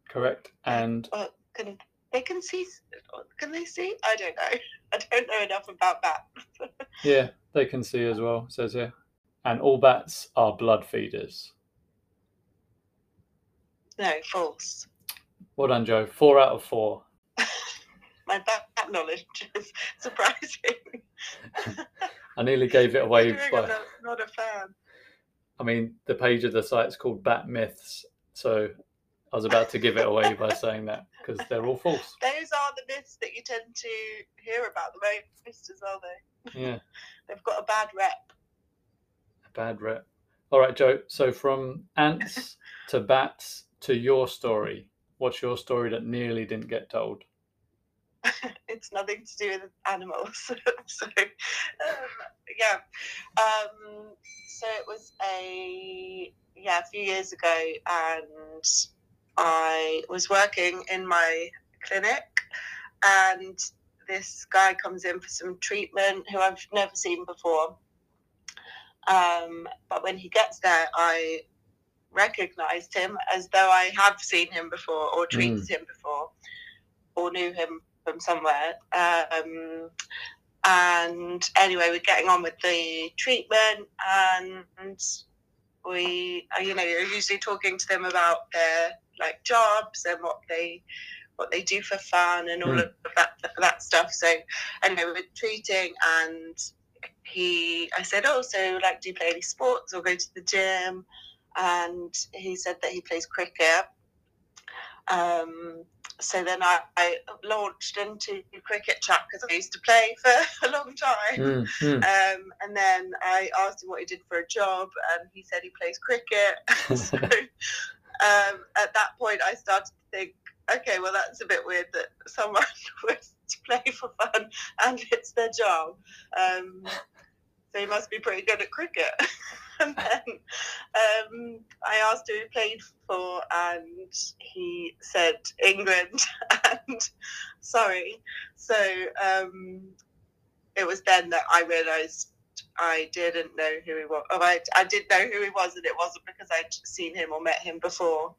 Correct. 0.08 0.50
And 0.64 1.08
Uh, 1.12 1.26
can 1.54 1.76
they 2.12 2.22
can 2.22 2.40
see? 2.40 2.64
Can 3.38 3.50
they 3.52 3.64
see? 3.64 3.94
I 4.04 4.16
don't 4.16 4.36
know. 4.36 4.58
I 4.94 4.98
don't 5.10 5.26
know 5.28 5.42
enough 5.42 5.68
about 5.68 6.00
bats. 6.02 6.24
yeah, 7.04 7.30
they 7.52 7.66
can 7.66 7.82
see 7.82 8.04
as 8.06 8.20
well, 8.20 8.46
says 8.48 8.72
here. 8.72 8.92
And 9.44 9.60
all 9.60 9.78
bats 9.78 10.28
are 10.36 10.56
blood 10.56 10.84
feeders. 10.86 11.52
no, 13.98 14.12
false. 14.32 14.86
Well 15.56 15.68
done, 15.68 15.84
Jo. 15.84 16.06
Four 16.06 16.38
out 16.40 16.52
of 16.52 16.62
four. 16.64 17.02
My 18.26 18.38
bat 18.40 18.68
knowledge 18.90 19.26
is 19.54 19.72
surprising. 19.98 21.02
I 22.36 22.42
nearly 22.42 22.66
gave 22.68 22.94
it 22.94 23.02
away 23.04 23.32
Considering 23.32 23.64
I'm 23.64 23.68
not, 23.68 23.80
not 24.02 24.20
a 24.20 24.26
fan. 24.28 24.74
I 25.58 25.62
mean, 25.62 25.94
the 26.06 26.14
page 26.14 26.44
of 26.44 26.52
the 26.52 26.62
site's 26.62 26.96
called 26.96 27.22
Bat 27.22 27.48
Myths, 27.48 28.04
so 28.34 28.68
I 29.32 29.36
was 29.36 29.44
about 29.44 29.70
to 29.70 29.78
give 29.78 29.96
it 29.96 30.06
away 30.06 30.34
by 30.34 30.52
saying 30.52 30.84
that 30.86 31.06
because 31.18 31.40
they're 31.48 31.64
all 31.64 31.76
false. 31.76 32.14
Those 32.22 32.52
are 32.52 32.72
the 32.76 32.94
myths 32.94 33.16
that 33.20 33.34
you 33.34 33.42
tend 33.42 33.74
to 33.74 33.88
hear 34.36 34.64
about 34.70 34.92
the 34.92 35.00
most 35.46 35.70
as 35.70 35.80
well, 35.82 36.00
though. 36.02 36.50
Yeah, 36.60 36.78
They've 37.28 37.42
got 37.42 37.60
a 37.60 37.64
bad 37.64 37.88
rep. 37.96 38.32
a 39.46 39.50
bad 39.58 39.80
rep. 39.80 40.06
All 40.50 40.60
right, 40.60 40.76
Jo. 40.76 41.00
So 41.08 41.32
from 41.32 41.84
ants 41.96 42.56
to 42.88 43.00
bats 43.00 43.64
to 43.80 43.94
your 43.94 44.28
story. 44.28 44.88
What's 45.18 45.40
your 45.42 45.56
story 45.56 45.90
that 45.90 46.04
nearly 46.04 46.44
didn't 46.44 46.68
get 46.68 46.90
told? 46.90 47.24
it's 48.68 48.92
nothing 48.92 49.24
to 49.24 49.36
do 49.38 49.50
with 49.60 49.70
animals. 49.90 50.50
so, 50.86 51.06
um, 51.06 51.94
yeah. 52.58 52.78
Um, 53.36 54.08
so 54.48 54.66
it 54.78 54.84
was 54.86 55.12
a 55.22 56.32
yeah 56.56 56.80
a 56.80 56.84
few 56.84 57.02
years 57.02 57.32
ago, 57.32 57.62
and 57.88 58.64
I 59.36 60.02
was 60.08 60.30
working 60.30 60.82
in 60.92 61.06
my 61.06 61.48
clinic, 61.82 62.24
and 63.04 63.58
this 64.08 64.46
guy 64.50 64.74
comes 64.74 65.04
in 65.04 65.20
for 65.20 65.28
some 65.28 65.58
treatment 65.60 66.24
who 66.30 66.38
I've 66.38 66.64
never 66.72 66.94
seen 66.94 67.24
before. 67.24 67.76
Um, 69.08 69.68
but 69.88 70.02
when 70.02 70.16
he 70.16 70.28
gets 70.28 70.58
there, 70.60 70.86
I 70.94 71.40
recognized 72.12 72.94
him 72.94 73.18
as 73.34 73.48
though 73.48 73.70
I 73.70 73.90
have 73.96 74.18
seen 74.20 74.50
him 74.50 74.70
before 74.70 75.14
or 75.14 75.26
treated 75.26 75.68
him 75.68 75.84
before 75.86 76.30
or 77.14 77.30
knew 77.30 77.52
him 77.52 77.80
from 78.06 78.20
somewhere. 78.20 78.74
Um, 78.96 79.90
and 80.64 81.50
anyway, 81.58 81.88
we're 81.90 82.00
getting 82.00 82.28
on 82.28 82.42
with 82.42 82.54
the 82.62 83.10
treatment, 83.18 83.88
and 84.08 84.98
we, 85.88 86.48
uh, 86.56 86.62
you 86.62 86.74
know, 86.74 86.82
you're 86.82 87.02
usually 87.02 87.38
talking 87.38 87.78
to 87.78 87.88
them 87.88 88.04
about 88.04 88.50
their 88.52 88.90
like 89.20 89.42
jobs 89.44 90.04
and 90.08 90.18
what 90.22 90.40
they 90.48 90.82
what 91.36 91.50
they 91.50 91.62
do 91.62 91.82
for 91.82 91.98
fun 91.98 92.48
and 92.48 92.62
all 92.62 92.70
Mm. 92.70 92.84
of 92.84 92.92
that 93.16 93.30
that 93.58 93.82
stuff. 93.82 94.12
So 94.12 94.32
anyway, 94.82 95.04
we 95.04 95.12
we're 95.12 95.22
treating, 95.34 95.92
and 96.18 96.56
he, 97.24 97.90
I 97.98 98.02
said, 98.02 98.24
oh, 98.26 98.42
so 98.42 98.78
like, 98.82 99.00
do 99.00 99.10
you 99.10 99.14
play 99.14 99.28
any 99.30 99.42
sports 99.42 99.92
or 99.92 100.02
go 100.02 100.14
to 100.14 100.34
the 100.34 100.42
gym? 100.42 101.04
And 101.58 102.14
he 102.32 102.56
said 102.56 102.76
that 102.82 102.92
he 102.92 103.00
plays 103.00 103.26
cricket. 103.26 103.86
Um, 105.08 105.84
so 106.18 106.42
then 106.42 106.62
I, 106.62 106.80
I 106.96 107.16
launched 107.44 107.98
into 107.98 108.42
cricket 108.64 109.00
chat 109.02 109.20
because 109.30 109.46
I 109.50 109.54
used 109.54 109.72
to 109.72 109.80
play 109.80 110.16
for 110.22 110.32
a 110.68 110.70
long 110.70 110.94
time. 110.94 111.36
Mm, 111.36 111.68
mm. 111.80 111.94
Um, 111.96 112.52
and 112.62 112.76
then 112.76 113.12
I 113.22 113.50
asked 113.58 113.82
him 113.82 113.90
what 113.90 114.00
he 114.00 114.06
did 114.06 114.20
for 114.28 114.38
a 114.38 114.46
job, 114.46 114.88
and 115.12 115.28
he 115.34 115.42
said 115.42 115.60
he 115.62 115.72
plays 115.78 115.98
cricket. 115.98 116.56
so 116.98 117.18
um, 117.18 118.60
at 118.76 118.94
that 118.94 119.10
point, 119.18 119.40
I 119.44 119.54
started 119.54 119.86
to 119.86 119.92
think, 120.18 120.34
okay, 120.74 120.98
well, 121.00 121.12
that's 121.12 121.42
a 121.42 121.46
bit 121.46 121.60
weird 121.66 121.86
that 121.92 122.06
someone 122.26 122.62
would 123.04 123.18
play 123.64 123.82
for 123.92 124.10
fun 124.20 124.48
and 124.84 125.00
it's 125.12 125.32
their 125.32 125.50
job. 125.56 125.96
Um, 126.38 126.82
so 127.72 127.80
he 127.80 127.86
must 127.86 128.10
be 128.10 128.18
pretty 128.18 128.42
good 128.42 128.62
at 128.62 128.70
cricket. 128.70 129.12
and 129.80 129.96
then 129.96 130.22
um, 130.94 131.60
I 131.84 132.10
asked 132.12 132.24
who 132.28 132.34
he 132.34 132.44
played 132.52 132.80
for, 133.06 133.40
and 133.52 134.12
he 134.38 134.96
said 135.00 135.36
England 135.64 136.20
and 136.88 137.00
sorry. 137.60 138.16
So 138.56 138.74
um, 139.22 139.82
it 140.76 140.86
was 140.86 141.02
then 141.02 141.30
that 141.30 141.44
I 141.50 141.62
realised 141.62 142.30
I 142.78 143.08
didn't 143.12 143.56
know 143.56 143.72
who 143.84 143.98
he 143.98 144.04
was. 144.04 144.24
Oh, 144.30 144.38
I, 144.40 144.60
I 144.74 144.84
did 144.84 145.04
know 145.10 145.26
who 145.32 145.42
he 145.42 145.50
was, 145.50 145.76
and 145.76 145.84
it 145.84 145.94
wasn't 145.98 146.26
because 146.26 146.48
I'd 146.50 146.72
seen 146.84 147.14
him 147.14 147.32
or 147.32 147.40
met 147.40 147.58
him 147.58 147.78
before. 147.78 148.34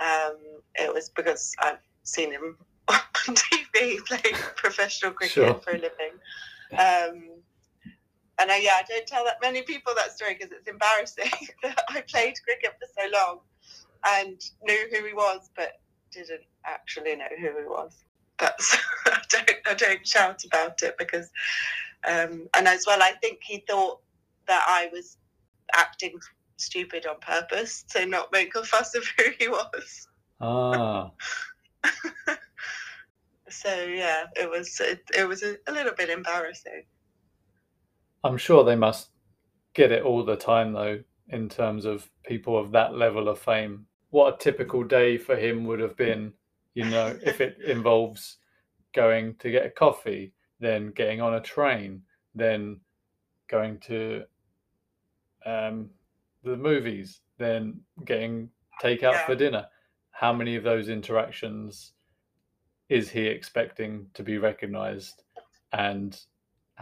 Um, 0.00 0.36
it 0.74 0.92
was 0.92 1.10
because 1.10 1.52
I've 1.60 1.78
seen 2.02 2.32
him 2.32 2.56
on 2.88 2.98
TV 3.28 3.98
playing 4.06 4.36
professional 4.56 5.12
cricket 5.12 5.34
Sure. 5.34 5.54
for 5.54 5.70
a 5.70 5.78
living. 5.78 6.12
Um, 6.72 7.31
and 8.42 8.50
I, 8.50 8.58
yeah, 8.58 8.72
I 8.76 8.82
don't 8.88 9.06
tell 9.06 9.24
that 9.24 9.38
many 9.40 9.62
people 9.62 9.92
that 9.96 10.12
story 10.12 10.34
because 10.34 10.52
it's 10.52 10.68
embarrassing 10.68 11.30
that 11.62 11.82
I 11.88 12.02
played 12.02 12.34
cricket 12.44 12.76
for 12.78 12.88
so 13.00 13.08
long 13.12 13.38
and 14.06 14.40
knew 14.62 14.86
who 14.90 15.06
he 15.06 15.14
was, 15.14 15.50
but 15.56 15.80
didn't 16.10 16.42
actually 16.66 17.16
know 17.16 17.24
who 17.38 17.46
he 17.46 17.64
was. 17.66 18.04
That's 18.38 18.76
I 19.06 19.20
don't 19.30 19.50
I 19.66 19.74
don't 19.74 20.06
shout 20.06 20.44
about 20.44 20.82
it 20.82 20.96
because, 20.98 21.30
um, 22.06 22.48
and 22.56 22.66
as 22.66 22.84
well, 22.86 23.02
I 23.02 23.12
think 23.22 23.38
he 23.42 23.64
thought 23.68 24.00
that 24.48 24.64
I 24.66 24.88
was 24.92 25.16
acting 25.74 26.18
stupid 26.56 27.06
on 27.06 27.20
purpose 27.20 27.84
to 27.90 28.06
not 28.06 28.32
make 28.32 28.54
a 28.56 28.64
fuss 28.64 28.94
of 28.94 29.04
who 29.16 29.24
he 29.38 29.48
was. 29.48 30.08
Ah, 30.44 31.12
So 33.48 33.84
yeah, 33.84 34.24
it 34.34 34.50
was 34.50 34.80
it, 34.80 35.02
it 35.16 35.28
was 35.28 35.42
a, 35.44 35.56
a 35.68 35.72
little 35.72 35.92
bit 35.96 36.08
embarrassing. 36.08 36.82
I'm 38.24 38.38
sure 38.38 38.64
they 38.64 38.76
must 38.76 39.10
get 39.74 39.92
it 39.92 40.02
all 40.02 40.24
the 40.24 40.36
time, 40.36 40.72
though, 40.72 41.02
in 41.28 41.48
terms 41.48 41.84
of 41.84 42.10
people 42.24 42.58
of 42.58 42.72
that 42.72 42.94
level 42.94 43.28
of 43.28 43.38
fame. 43.38 43.86
What 44.10 44.34
a 44.34 44.38
typical 44.38 44.84
day 44.84 45.18
for 45.18 45.36
him 45.36 45.64
would 45.64 45.80
have 45.80 45.96
been, 45.96 46.32
you 46.74 46.84
know, 46.84 47.18
if 47.24 47.40
it 47.40 47.58
involves 47.66 48.38
going 48.94 49.34
to 49.36 49.50
get 49.50 49.66
a 49.66 49.70
coffee, 49.70 50.32
then 50.60 50.92
getting 50.92 51.20
on 51.20 51.34
a 51.34 51.40
train, 51.40 52.02
then 52.34 52.80
going 53.48 53.78
to 53.80 54.24
um, 55.46 55.90
the 56.44 56.56
movies, 56.56 57.20
then 57.38 57.80
getting 58.04 58.50
takeout 58.82 59.12
Yeah. 59.12 59.26
for 59.26 59.34
dinner. 59.34 59.66
How 60.10 60.32
many 60.32 60.56
of 60.56 60.62
those 60.64 60.88
interactions 60.88 61.92
is 62.88 63.10
he 63.10 63.26
expecting 63.26 64.06
to 64.14 64.22
be 64.22 64.38
recognized? 64.38 65.22
And 65.72 66.18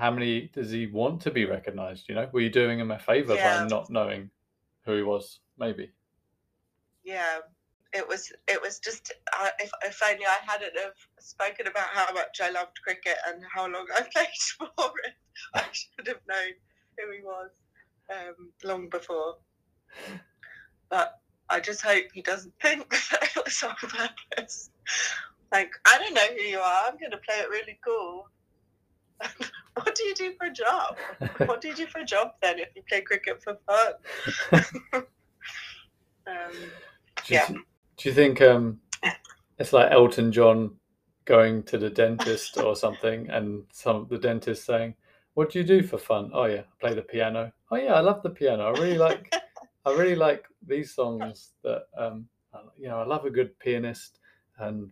how 0.01 0.11
many 0.11 0.51
does 0.55 0.71
he 0.71 0.87
want 0.87 1.21
to 1.23 1.31
be 1.31 1.45
recognized? 1.45 2.09
You 2.09 2.15
know, 2.17 2.29
were 2.33 2.41
you 2.41 2.51
doing 2.51 2.81
him 2.81 2.91
a 2.91 2.99
favor 2.99 3.35
Yeah. 3.35 3.63
by 3.63 3.69
not 3.69 3.91
knowing 3.91 4.31
who 4.85 4.97
he 4.97 5.03
was? 5.03 5.41
Maybe. 5.59 5.91
yeah 7.05 7.39
it 7.93 8.07
was 8.07 8.33
it 8.47 8.61
was 8.63 8.79
just 8.79 9.13
I 9.33 9.51
if, 9.59 9.71
if 9.85 10.01
only 10.09 10.25
i 10.25 10.39
hadn't 10.51 10.77
have 10.79 10.99
spoken 11.19 11.67
about 11.67 11.89
how 11.93 12.13
much 12.15 12.41
i 12.41 12.51
loved 12.51 12.77
cricket 12.85 13.17
and 13.27 13.43
how 13.55 13.63
long 13.67 13.87
i 13.97 14.03
played 14.15 14.29
for 14.59 14.93
it 15.05 15.15
i 15.55 15.65
should 15.73 16.07
have 16.07 16.21
known 16.29 16.53
who 16.97 17.05
he 17.17 17.23
was 17.23 17.51
um, 18.15 18.53
long 18.65 18.89
before 18.89 19.37
but 20.89 21.21
i 21.49 21.59
just 21.61 21.83
hope 21.83 22.05
he 22.13 22.23
doesn't 22.23 22.55
think 22.63 22.89
that 23.11 23.23
it 23.37 23.45
was 23.45 23.63
on 23.63 23.75
purpose 23.77 24.71
like 25.53 25.73
i 25.87 25.99
don't 25.99 26.15
know 26.15 26.29
who 26.37 26.43
you 26.43 26.59
are 26.61 26.83
i'm 26.87 26.99
going 26.99 27.11
to 27.11 27.19
play 27.29 27.39
it 27.39 27.51
really 27.51 27.79
cool 27.85 28.27
what 29.75 29.95
do 29.95 30.05
you 30.05 30.15
do 30.15 30.33
for 30.39 30.47
a 30.47 30.53
job? 30.53 30.97
what 31.47 31.61
do 31.61 31.69
you 31.69 31.75
do 31.75 31.87
for 31.87 32.01
a 32.01 32.05
job 32.05 32.33
then 32.43 32.59
if 32.59 32.69
you 32.75 32.83
play 32.89 33.01
cricket 33.01 33.43
for 33.43 33.59
fun? 33.67 33.93
um, 36.27 36.53
Do 37.27 37.35
you, 37.35 37.41
Yeah. 37.41 37.47
do 37.49 38.09
you 38.09 38.15
think 38.15 38.41
um, 38.41 38.81
it's 39.59 39.73
like 39.73 39.93
Elton 39.93 40.33
John 40.33 40.77
going 41.27 41.63
to 41.65 41.79
the 41.79 41.91
dentist 41.91 42.57
or 42.59 42.75
something, 42.75 43.29
and 43.31 43.65
some 43.73 44.07
the 44.11 44.19
dentist 44.19 44.65
saying, 44.65 44.95
"What 45.35 45.51
do 45.51 45.59
you 45.59 45.65
do 45.65 45.83
for 45.83 45.99
fun?" 45.99 46.31
Oh 46.33 46.47
yeah, 46.47 46.61
I 46.61 46.81
play 46.81 46.95
the 46.95 47.03
piano. 47.03 47.53
Oh 47.71 47.77
yeah, 47.77 47.95
I 47.95 48.01
love 48.01 48.23
the 48.23 48.31
piano. 48.31 48.65
I 48.65 48.81
really 48.81 48.99
like. 48.99 49.33
I 49.87 49.93
really 49.93 50.17
like 50.17 50.45
these 50.67 50.95
songs. 50.95 51.53
That 51.63 51.85
um, 51.97 52.27
you 52.79 52.89
know, 52.89 52.99
I 53.01 53.05
love 53.05 53.25
a 53.27 53.31
good 53.31 53.59
pianist 53.59 54.19
and 54.59 54.91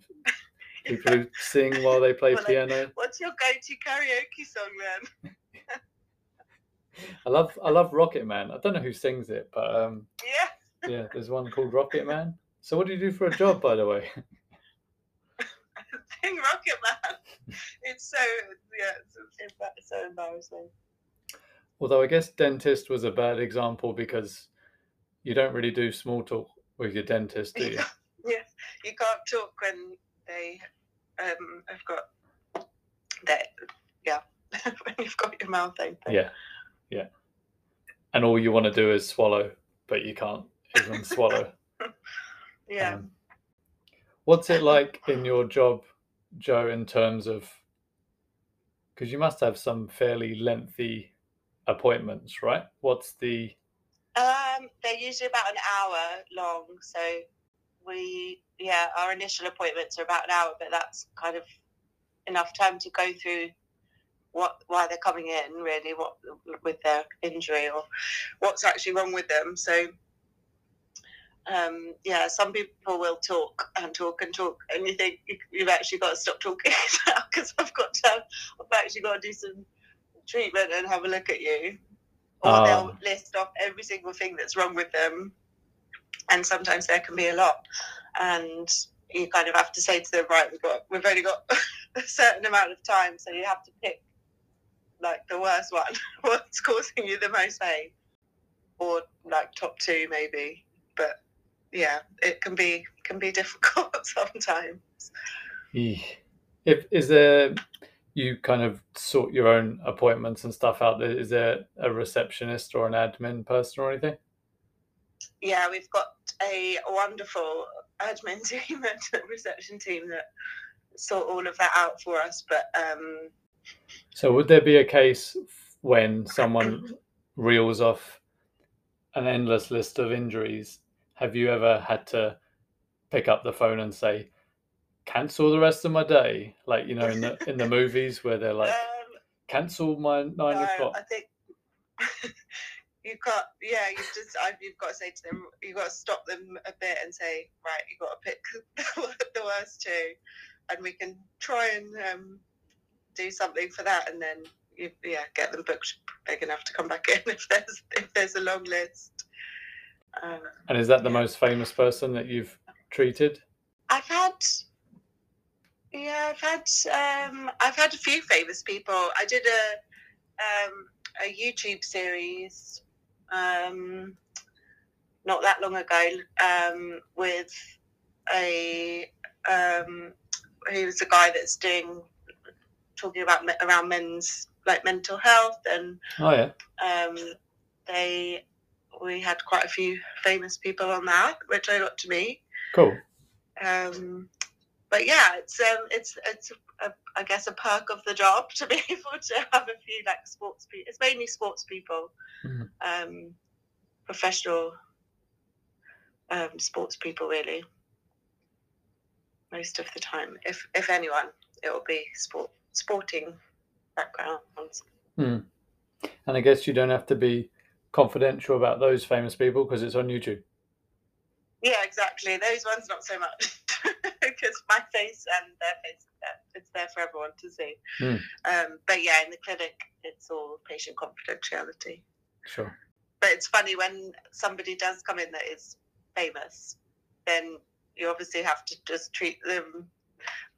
people 0.89 1.13
who 1.13 1.27
sing 1.39 1.83
while 1.83 2.01
they 2.01 2.13
play 2.15 2.31
Well, 2.35 2.43
like- 2.43 2.47
piano. 2.47 2.91
What's 2.95 3.21
your 3.21 3.31
go-to 3.41 3.75
karaoke 3.87 4.45
song 4.47 4.71
then? 5.23 5.33
I 7.27 7.31
love 7.31 7.57
I 7.65 7.71
love 7.71 7.93
Rocket 7.93 8.27
Man. 8.27 8.51
I 8.51 8.59
don't 8.59 8.73
know 8.73 8.81
who 8.81 8.93
sings 8.93 9.31
it, 9.31 9.49
but 9.55 9.75
um, 9.75 10.07
Yeah, 10.25 10.49
yeah, 10.91 11.07
there's 11.13 11.31
one 11.31 11.49
called 11.51 11.73
Rocket 11.73 12.07
Man. 12.07 12.35
So 12.61 12.77
what 12.77 12.87
do 12.87 12.93
you 12.93 12.99
do 12.99 13.13
for 13.13 13.27
a 13.27 13.37
job, 13.37 13.63
by 13.63 13.77
the 13.77 13.87
way? 13.87 14.09
sing 16.25 16.37
Rocket 16.37 16.79
Man. 16.83 17.15
It's 17.83 18.11
so 18.11 18.19
yeah, 18.79 18.93
it's 19.77 19.89
so 19.89 20.07
embarrassing. 20.09 20.69
Although 21.81 22.03
I 22.03 22.07
guess 22.07 22.33
dentist 22.33 22.91
was 22.91 23.05
a 23.05 23.11
bad 23.11 23.39
example 23.39 23.93
because 23.93 24.49
you 25.23 25.35
don't 25.35 25.55
really 25.55 25.71
do 25.71 25.93
small 25.93 26.23
talk 26.23 26.49
with 26.79 26.95
your 26.95 27.05
dentist, 27.05 27.55
do 27.55 27.65
you? 27.65 27.79
yeah, 28.27 28.43
you 28.85 28.93
can't 28.97 29.21
talk 29.31 29.53
when 29.63 29.97
they 30.27 30.61
um 31.21 31.63
have 31.67 31.85
got 31.85 32.67
that. 33.27 33.49
Yeah, 34.05 34.21
when 34.63 34.95
you've 34.99 35.17
got 35.17 35.35
your 35.41 35.51
mouth 35.51 35.75
open. 35.81 35.97
Yeah, 36.13 36.31
yeah. 36.91 37.07
And 38.15 38.25
all 38.25 38.39
you 38.39 38.53
want 38.53 38.65
to 38.65 38.73
do 38.73 38.93
is 38.93 39.07
swallow, 39.07 39.51
but 39.87 40.03
you 40.03 40.15
can't 40.15 40.45
even 40.77 41.05
swallow. 41.05 41.53
Yeah. 42.71 42.97
Um, 42.97 43.11
what's 44.25 44.51
it 44.51 44.63
like 44.63 45.01
in 45.09 45.25
your 45.25 45.45
job, 45.45 45.85
Jo, 46.37 46.69
in 46.69 46.85
terms 46.85 47.27
of 47.27 47.49
because 48.95 49.11
you 49.11 49.19
must 49.19 49.41
have 49.41 49.57
some 49.57 49.89
fairly 49.89 50.35
lengthy 50.35 51.15
appointments, 51.67 52.43
right? 52.43 52.65
What's 52.81 53.13
the 53.15 53.51
Um, 54.17 54.69
they're 54.83 54.99
usually 54.99 55.29
about 55.29 55.51
an 55.51 55.57
hour 55.73 55.97
long. 56.37 56.67
So 56.81 56.99
we, 57.87 58.43
yeah, 58.59 58.87
our 58.99 59.13
initial 59.13 59.47
appointments 59.47 59.99
are 59.99 60.03
about 60.03 60.25
an 60.25 60.31
hour, 60.31 60.53
but 60.59 60.69
that's 60.71 61.07
kind 61.17 61.37
of 61.37 61.43
enough 62.27 62.53
time 62.55 62.79
to 62.81 62.91
go 62.91 63.13
through 63.23 63.49
what 64.33 64.63
why 64.67 64.87
they're 64.87 64.99
coming 64.99 65.27
in, 65.29 65.55
really, 65.55 65.95
what 65.95 66.17
with 66.63 66.81
their 66.83 67.05
injury 67.23 67.69
or 67.69 67.83
what's 68.41 68.65
actually 68.65 68.93
wrong 68.95 69.13
with 69.13 69.29
them. 69.29 69.57
So. 69.57 69.89
Um, 71.51 71.95
yeah, 72.05 72.29
some 72.29 72.53
people 72.53 72.99
will 72.99 73.17
talk 73.17 73.71
and 73.81 73.95
talk 73.95 74.21
and 74.21 74.35
talk, 74.35 74.59
and 74.75 74.87
you 74.87 74.93
think 74.93 75.21
you- 75.27 75.39
you've 75.51 75.71
actually 75.71 75.97
got 75.99 76.11
to 76.11 76.17
stop 76.17 76.41
talking 76.41 76.73
now 77.07 77.15
because 77.33 77.55
I've 77.57 77.73
got 77.73 77.95
to, 77.95 78.23
I've 78.61 78.67
actually 78.85 79.01
got 79.01 79.15
to 79.23 79.27
do 79.27 79.33
some 79.33 79.65
treatment 80.27 80.71
and 80.75 80.87
have 80.87 81.05
a 81.05 81.09
look 81.09 81.31
at 81.31 81.41
you 81.41 81.79
or 82.43 82.51
Ah. 82.51 82.65
they'll 82.65 82.97
list 83.03 83.35
off 83.37 83.49
every 83.61 83.83
single 83.83 84.13
thing 84.13 84.37
that's 84.37 84.57
wrong 84.57 84.75
with 84.75 84.91
them. 84.93 85.33
And 86.31 86.45
sometimes 86.45 86.87
there 86.87 87.01
can 87.01 87.17
be 87.17 87.29
a 87.29 87.35
lot. 87.35 87.67
And 88.19 88.69
you 89.11 89.29
kind 89.29 89.49
of 89.49 89.55
have 89.55 89.73
to 89.73 89.81
say 89.81 90.01
to 90.01 90.11
them, 90.11 90.25
right, 90.29 90.51
we've 90.51 90.63
got 90.63 90.85
we've 90.91 91.05
only 91.07 91.23
got 91.23 91.51
a 91.95 92.03
certain 92.03 92.45
amount 92.47 92.73
of 92.73 92.83
time, 92.83 93.19
so 93.19 93.31
you 93.31 93.45
have 93.45 93.63
to 93.65 93.71
pick 93.83 94.03
like 95.01 95.21
the 95.29 95.41
worst 95.41 95.73
one, 95.73 95.85
what's 96.23 96.61
causing 96.61 97.07
you 97.07 97.19
the 97.19 97.29
most 97.29 97.61
pain. 97.61 97.91
Or 98.81 99.03
like 99.25 99.55
top 99.55 99.79
two 99.79 100.07
maybe. 100.11 100.65
But 100.97 101.23
yeah, 101.73 102.01
it 102.23 102.41
can 102.41 102.55
be 102.55 102.85
can 103.05 103.19
be 103.19 103.33
difficult 103.33 104.07
sometimes. 104.07 104.81
If 105.73 106.87
is 106.91 107.09
there 107.09 107.55
you 108.15 108.37
kind 108.43 108.63
of 108.63 108.81
sort 108.97 109.33
your 109.33 109.47
own 109.47 109.81
appointments 109.85 110.45
and 110.45 110.53
stuff 110.53 110.83
out 110.83 110.99
there? 110.99 111.11
Is 111.11 111.31
there 111.31 111.67
a 111.79 111.93
receptionist 111.93 112.75
or 112.75 112.87
an 112.87 112.93
admin 112.93 113.47
person 113.47 113.83
or 113.83 113.93
anything? 113.93 114.17
Yeah, 115.41 115.71
we've 115.71 115.89
got 115.91 116.07
a 116.43 116.79
wonderful 116.89 117.67
admin 118.01 118.43
team 118.49 118.85
and 118.85 119.23
reception 119.29 119.79
team 119.79 120.09
that 120.09 120.27
sort 120.97 121.29
all 121.29 121.47
of 121.47 121.57
that 121.59 121.71
out 121.75 122.01
for 122.01 122.21
us. 122.21 122.45
But 122.49 122.65
um, 122.79 123.29
So 124.15 124.33
would 124.33 124.49
there 124.49 124.61
be 124.61 124.77
a 124.77 124.85
case 124.85 125.37
when 125.83 126.27
someone 126.27 126.95
reels 127.37 127.81
off 127.81 128.21
an 129.15 129.27
endless 129.27 129.71
list 129.71 129.99
of 129.99 130.13
injuries? 130.13 130.81
Have 131.15 131.35
you 131.35 131.51
ever 131.51 131.81
had 131.81 132.07
to 132.09 132.37
pick 133.11 133.29
up 133.29 133.43
the 133.43 133.53
phone 133.53 133.81
and 133.81 133.93
say, 133.93 134.31
"Cancel 135.05 135.51
the 135.51 135.59
rest 135.59 135.85
of 135.85 135.93
my 135.93 136.05
day"? 136.05 136.55
Like 136.67 136.87
you 136.87 136.95
know, 136.95 137.09
in 137.09 137.21
the 137.21 137.39
in 137.49 137.57
the 137.57 137.69
movies 137.79 138.23
where 138.23 138.39
they're 138.39 138.55
like, 138.55 138.71
um, 138.71 139.21
"Cancel 139.49 139.99
my 139.99 140.23
nine 140.23 140.37
no, 140.37 140.65
o'clock." 140.65 140.97
I 140.97 141.03
think 141.03 141.25
you 143.09 143.19
can't. 143.25 143.45
Yeah, 143.63 143.89
you 143.91 143.97
just 143.97 144.37
you've 144.61 144.79
got 144.79 144.91
to 144.91 144.95
say 144.95 145.11
to 145.11 145.23
them, 145.31 145.43
you've 145.63 145.77
got 145.77 145.87
to 145.87 145.91
stop 145.91 146.25
them 146.27 146.59
a 146.67 146.73
bit 146.81 146.99
and 147.03 147.15
say, 147.15 147.51
right, 147.65 147.83
you've 147.91 148.01
got 148.01 148.23
to 148.23 148.31
pick 148.31 148.41
the 149.35 149.43
worst 149.45 149.81
two, 149.81 150.13
and 150.71 150.83
we 150.83 150.93
can 150.93 151.17
try 151.41 151.71
and 151.75 151.89
um, 152.13 152.39
do 153.15 153.31
something 153.31 153.69
for 153.71 153.83
that, 153.83 154.11
and 154.11 154.21
then 154.21 154.39
you, 154.77 154.91
yeah, 155.05 155.25
get 155.35 155.53
them 155.53 155.63
booked 155.67 155.95
big 156.27 156.43
enough 156.43 156.65
to 156.65 156.73
come 156.73 156.89
back 156.89 157.07
in 157.09 157.21
if 157.33 157.49
there's 157.49 157.83
if 157.97 158.13
there's 158.15 158.35
a 158.37 158.41
long 158.41 158.65
list. 158.65 159.13
Um, 160.23 160.41
And 160.69 160.79
is 160.79 160.89
that 160.89 161.03
the 161.03 161.11
Yeah. 161.11 161.21
most 161.21 161.39
famous 161.39 161.73
person 161.73 162.13
that 162.13 162.27
you've 162.27 162.59
treated? 162.91 163.41
I've 163.91 164.05
had, 164.05 164.35
yeah, 165.93 166.33
I've 166.35 166.41
had, 166.41 167.31
um, 167.31 167.51
I've 167.61 167.77
had 167.77 167.95
a 167.95 167.99
few 167.99 168.21
famous 168.23 168.63
people. 168.63 168.95
I 168.95 169.25
did 169.27 169.47
a, 169.47 170.67
um, 170.67 170.87
a 171.25 171.33
YouTube 171.35 171.85
series, 171.85 172.83
um, 173.33 174.17
not 175.25 175.43
that 175.43 175.61
long 175.61 175.77
ago, 175.77 176.09
um, 176.45 177.01
with 177.17 177.53
a, 178.35 179.11
um, 179.51 180.13
he 180.73 180.85
was 180.85 181.01
a 181.01 181.07
guy 181.07 181.31
that's 181.31 181.57
doing, 181.57 182.03
talking 182.97 183.23
about 183.23 183.45
me- 183.45 183.55
around 183.63 183.89
men's 183.89 184.49
like 184.67 184.85
mental 184.85 185.17
health 185.17 185.59
and 185.71 185.99
Oh 186.21 186.31
yeah, 186.31 186.51
um, 186.85 187.17
they 187.87 188.45
we 189.03 189.21
had 189.21 189.45
quite 189.45 189.65
a 189.65 189.69
few 189.69 189.99
famous 190.23 190.57
people 190.59 190.91
on 190.91 191.05
that, 191.07 191.39
which 191.47 191.69
I 191.69 191.79
got 191.79 191.97
to 191.99 192.09
meet. 192.09 192.41
cool. 192.75 192.97
Um, 193.65 194.29
but 194.91 195.07
yeah, 195.07 195.37
it's 195.37 195.61
um, 195.61 195.87
it's 195.91 196.17
it's 196.27 196.53
a, 196.81 196.93
I 197.17 197.23
guess 197.23 197.47
a 197.47 197.53
perk 197.53 197.91
of 197.91 198.03
the 198.07 198.15
job 198.15 198.51
to 198.57 198.67
be 198.67 198.81
able 198.89 199.19
to 199.21 199.35
have 199.53 199.63
a 199.63 199.79
few 199.85 200.03
like 200.07 200.27
sports 200.27 200.67
people. 200.71 200.85
It's 200.89 201.01
mainly 201.01 201.27
sports 201.27 201.65
people, 201.65 202.11
Mhm. 202.45 202.69
um, 202.81 203.35
professional 204.07 204.73
um, 206.31 206.59
sports 206.59 206.97
people, 206.97 207.29
really. 207.29 207.65
Most 209.53 209.79
of 209.79 209.87
the 209.95 210.01
time, 210.01 210.37
if 210.45 210.67
if 210.75 210.91
anyone, 210.91 211.27
it 211.63 211.73
will 211.73 211.85
be 211.87 212.05
sport 212.15 212.51
sporting 212.73 213.35
backgrounds. 213.97 214.83
And 216.27 216.37
I 216.37 216.41
guess 216.41 216.67
you 216.67 216.73
don't 216.73 216.91
have 216.91 217.07
to 217.07 217.15
be 217.15 217.51
confidential 217.93 218.57
about 218.57 218.81
those 218.81 219.05
famous 219.05 219.35
people 219.35 219.65
because 219.65 219.83
it's 219.83 219.95
on 219.95 220.09
YouTube. 220.09 220.43
Yeah, 221.63 221.83
exactly. 221.83 222.37
Those 222.37 222.65
ones, 222.65 222.87
not 222.89 223.05
so 223.05 223.19
much, 223.19 223.63
because 224.39 224.63
my 224.69 224.81
face 224.93 225.25
and 225.41 225.53
their 225.61 225.75
face, 225.85 226.07
yeah, 226.23 226.59
it's 226.59 226.71
there 226.75 226.89
for 226.95 227.01
everyone 227.01 227.31
to 227.41 227.51
see. 227.51 227.75
Hmm. 227.99 228.17
Um, 228.45 228.79
but 228.87 229.03
yeah, 229.03 229.25
in 229.25 229.31
the 229.31 229.39
clinic, 229.45 229.75
it's 230.05 230.31
all 230.31 230.61
patient 230.69 230.97
confidentiality. 230.97 232.01
Sure. 232.47 232.77
But 233.21 233.31
it's 233.31 233.47
funny 233.47 233.77
when 233.77 234.13
somebody 234.31 234.77
does 234.77 235.03
come 235.03 235.19
in 235.19 235.31
that 235.33 235.43
is 235.51 235.77
famous, 236.17 236.77
then 237.27 237.59
you 237.97 238.09
obviously 238.09 238.43
have 238.43 238.65
to 238.67 238.77
just 238.87 239.13
treat 239.13 239.39
them. 239.45 239.87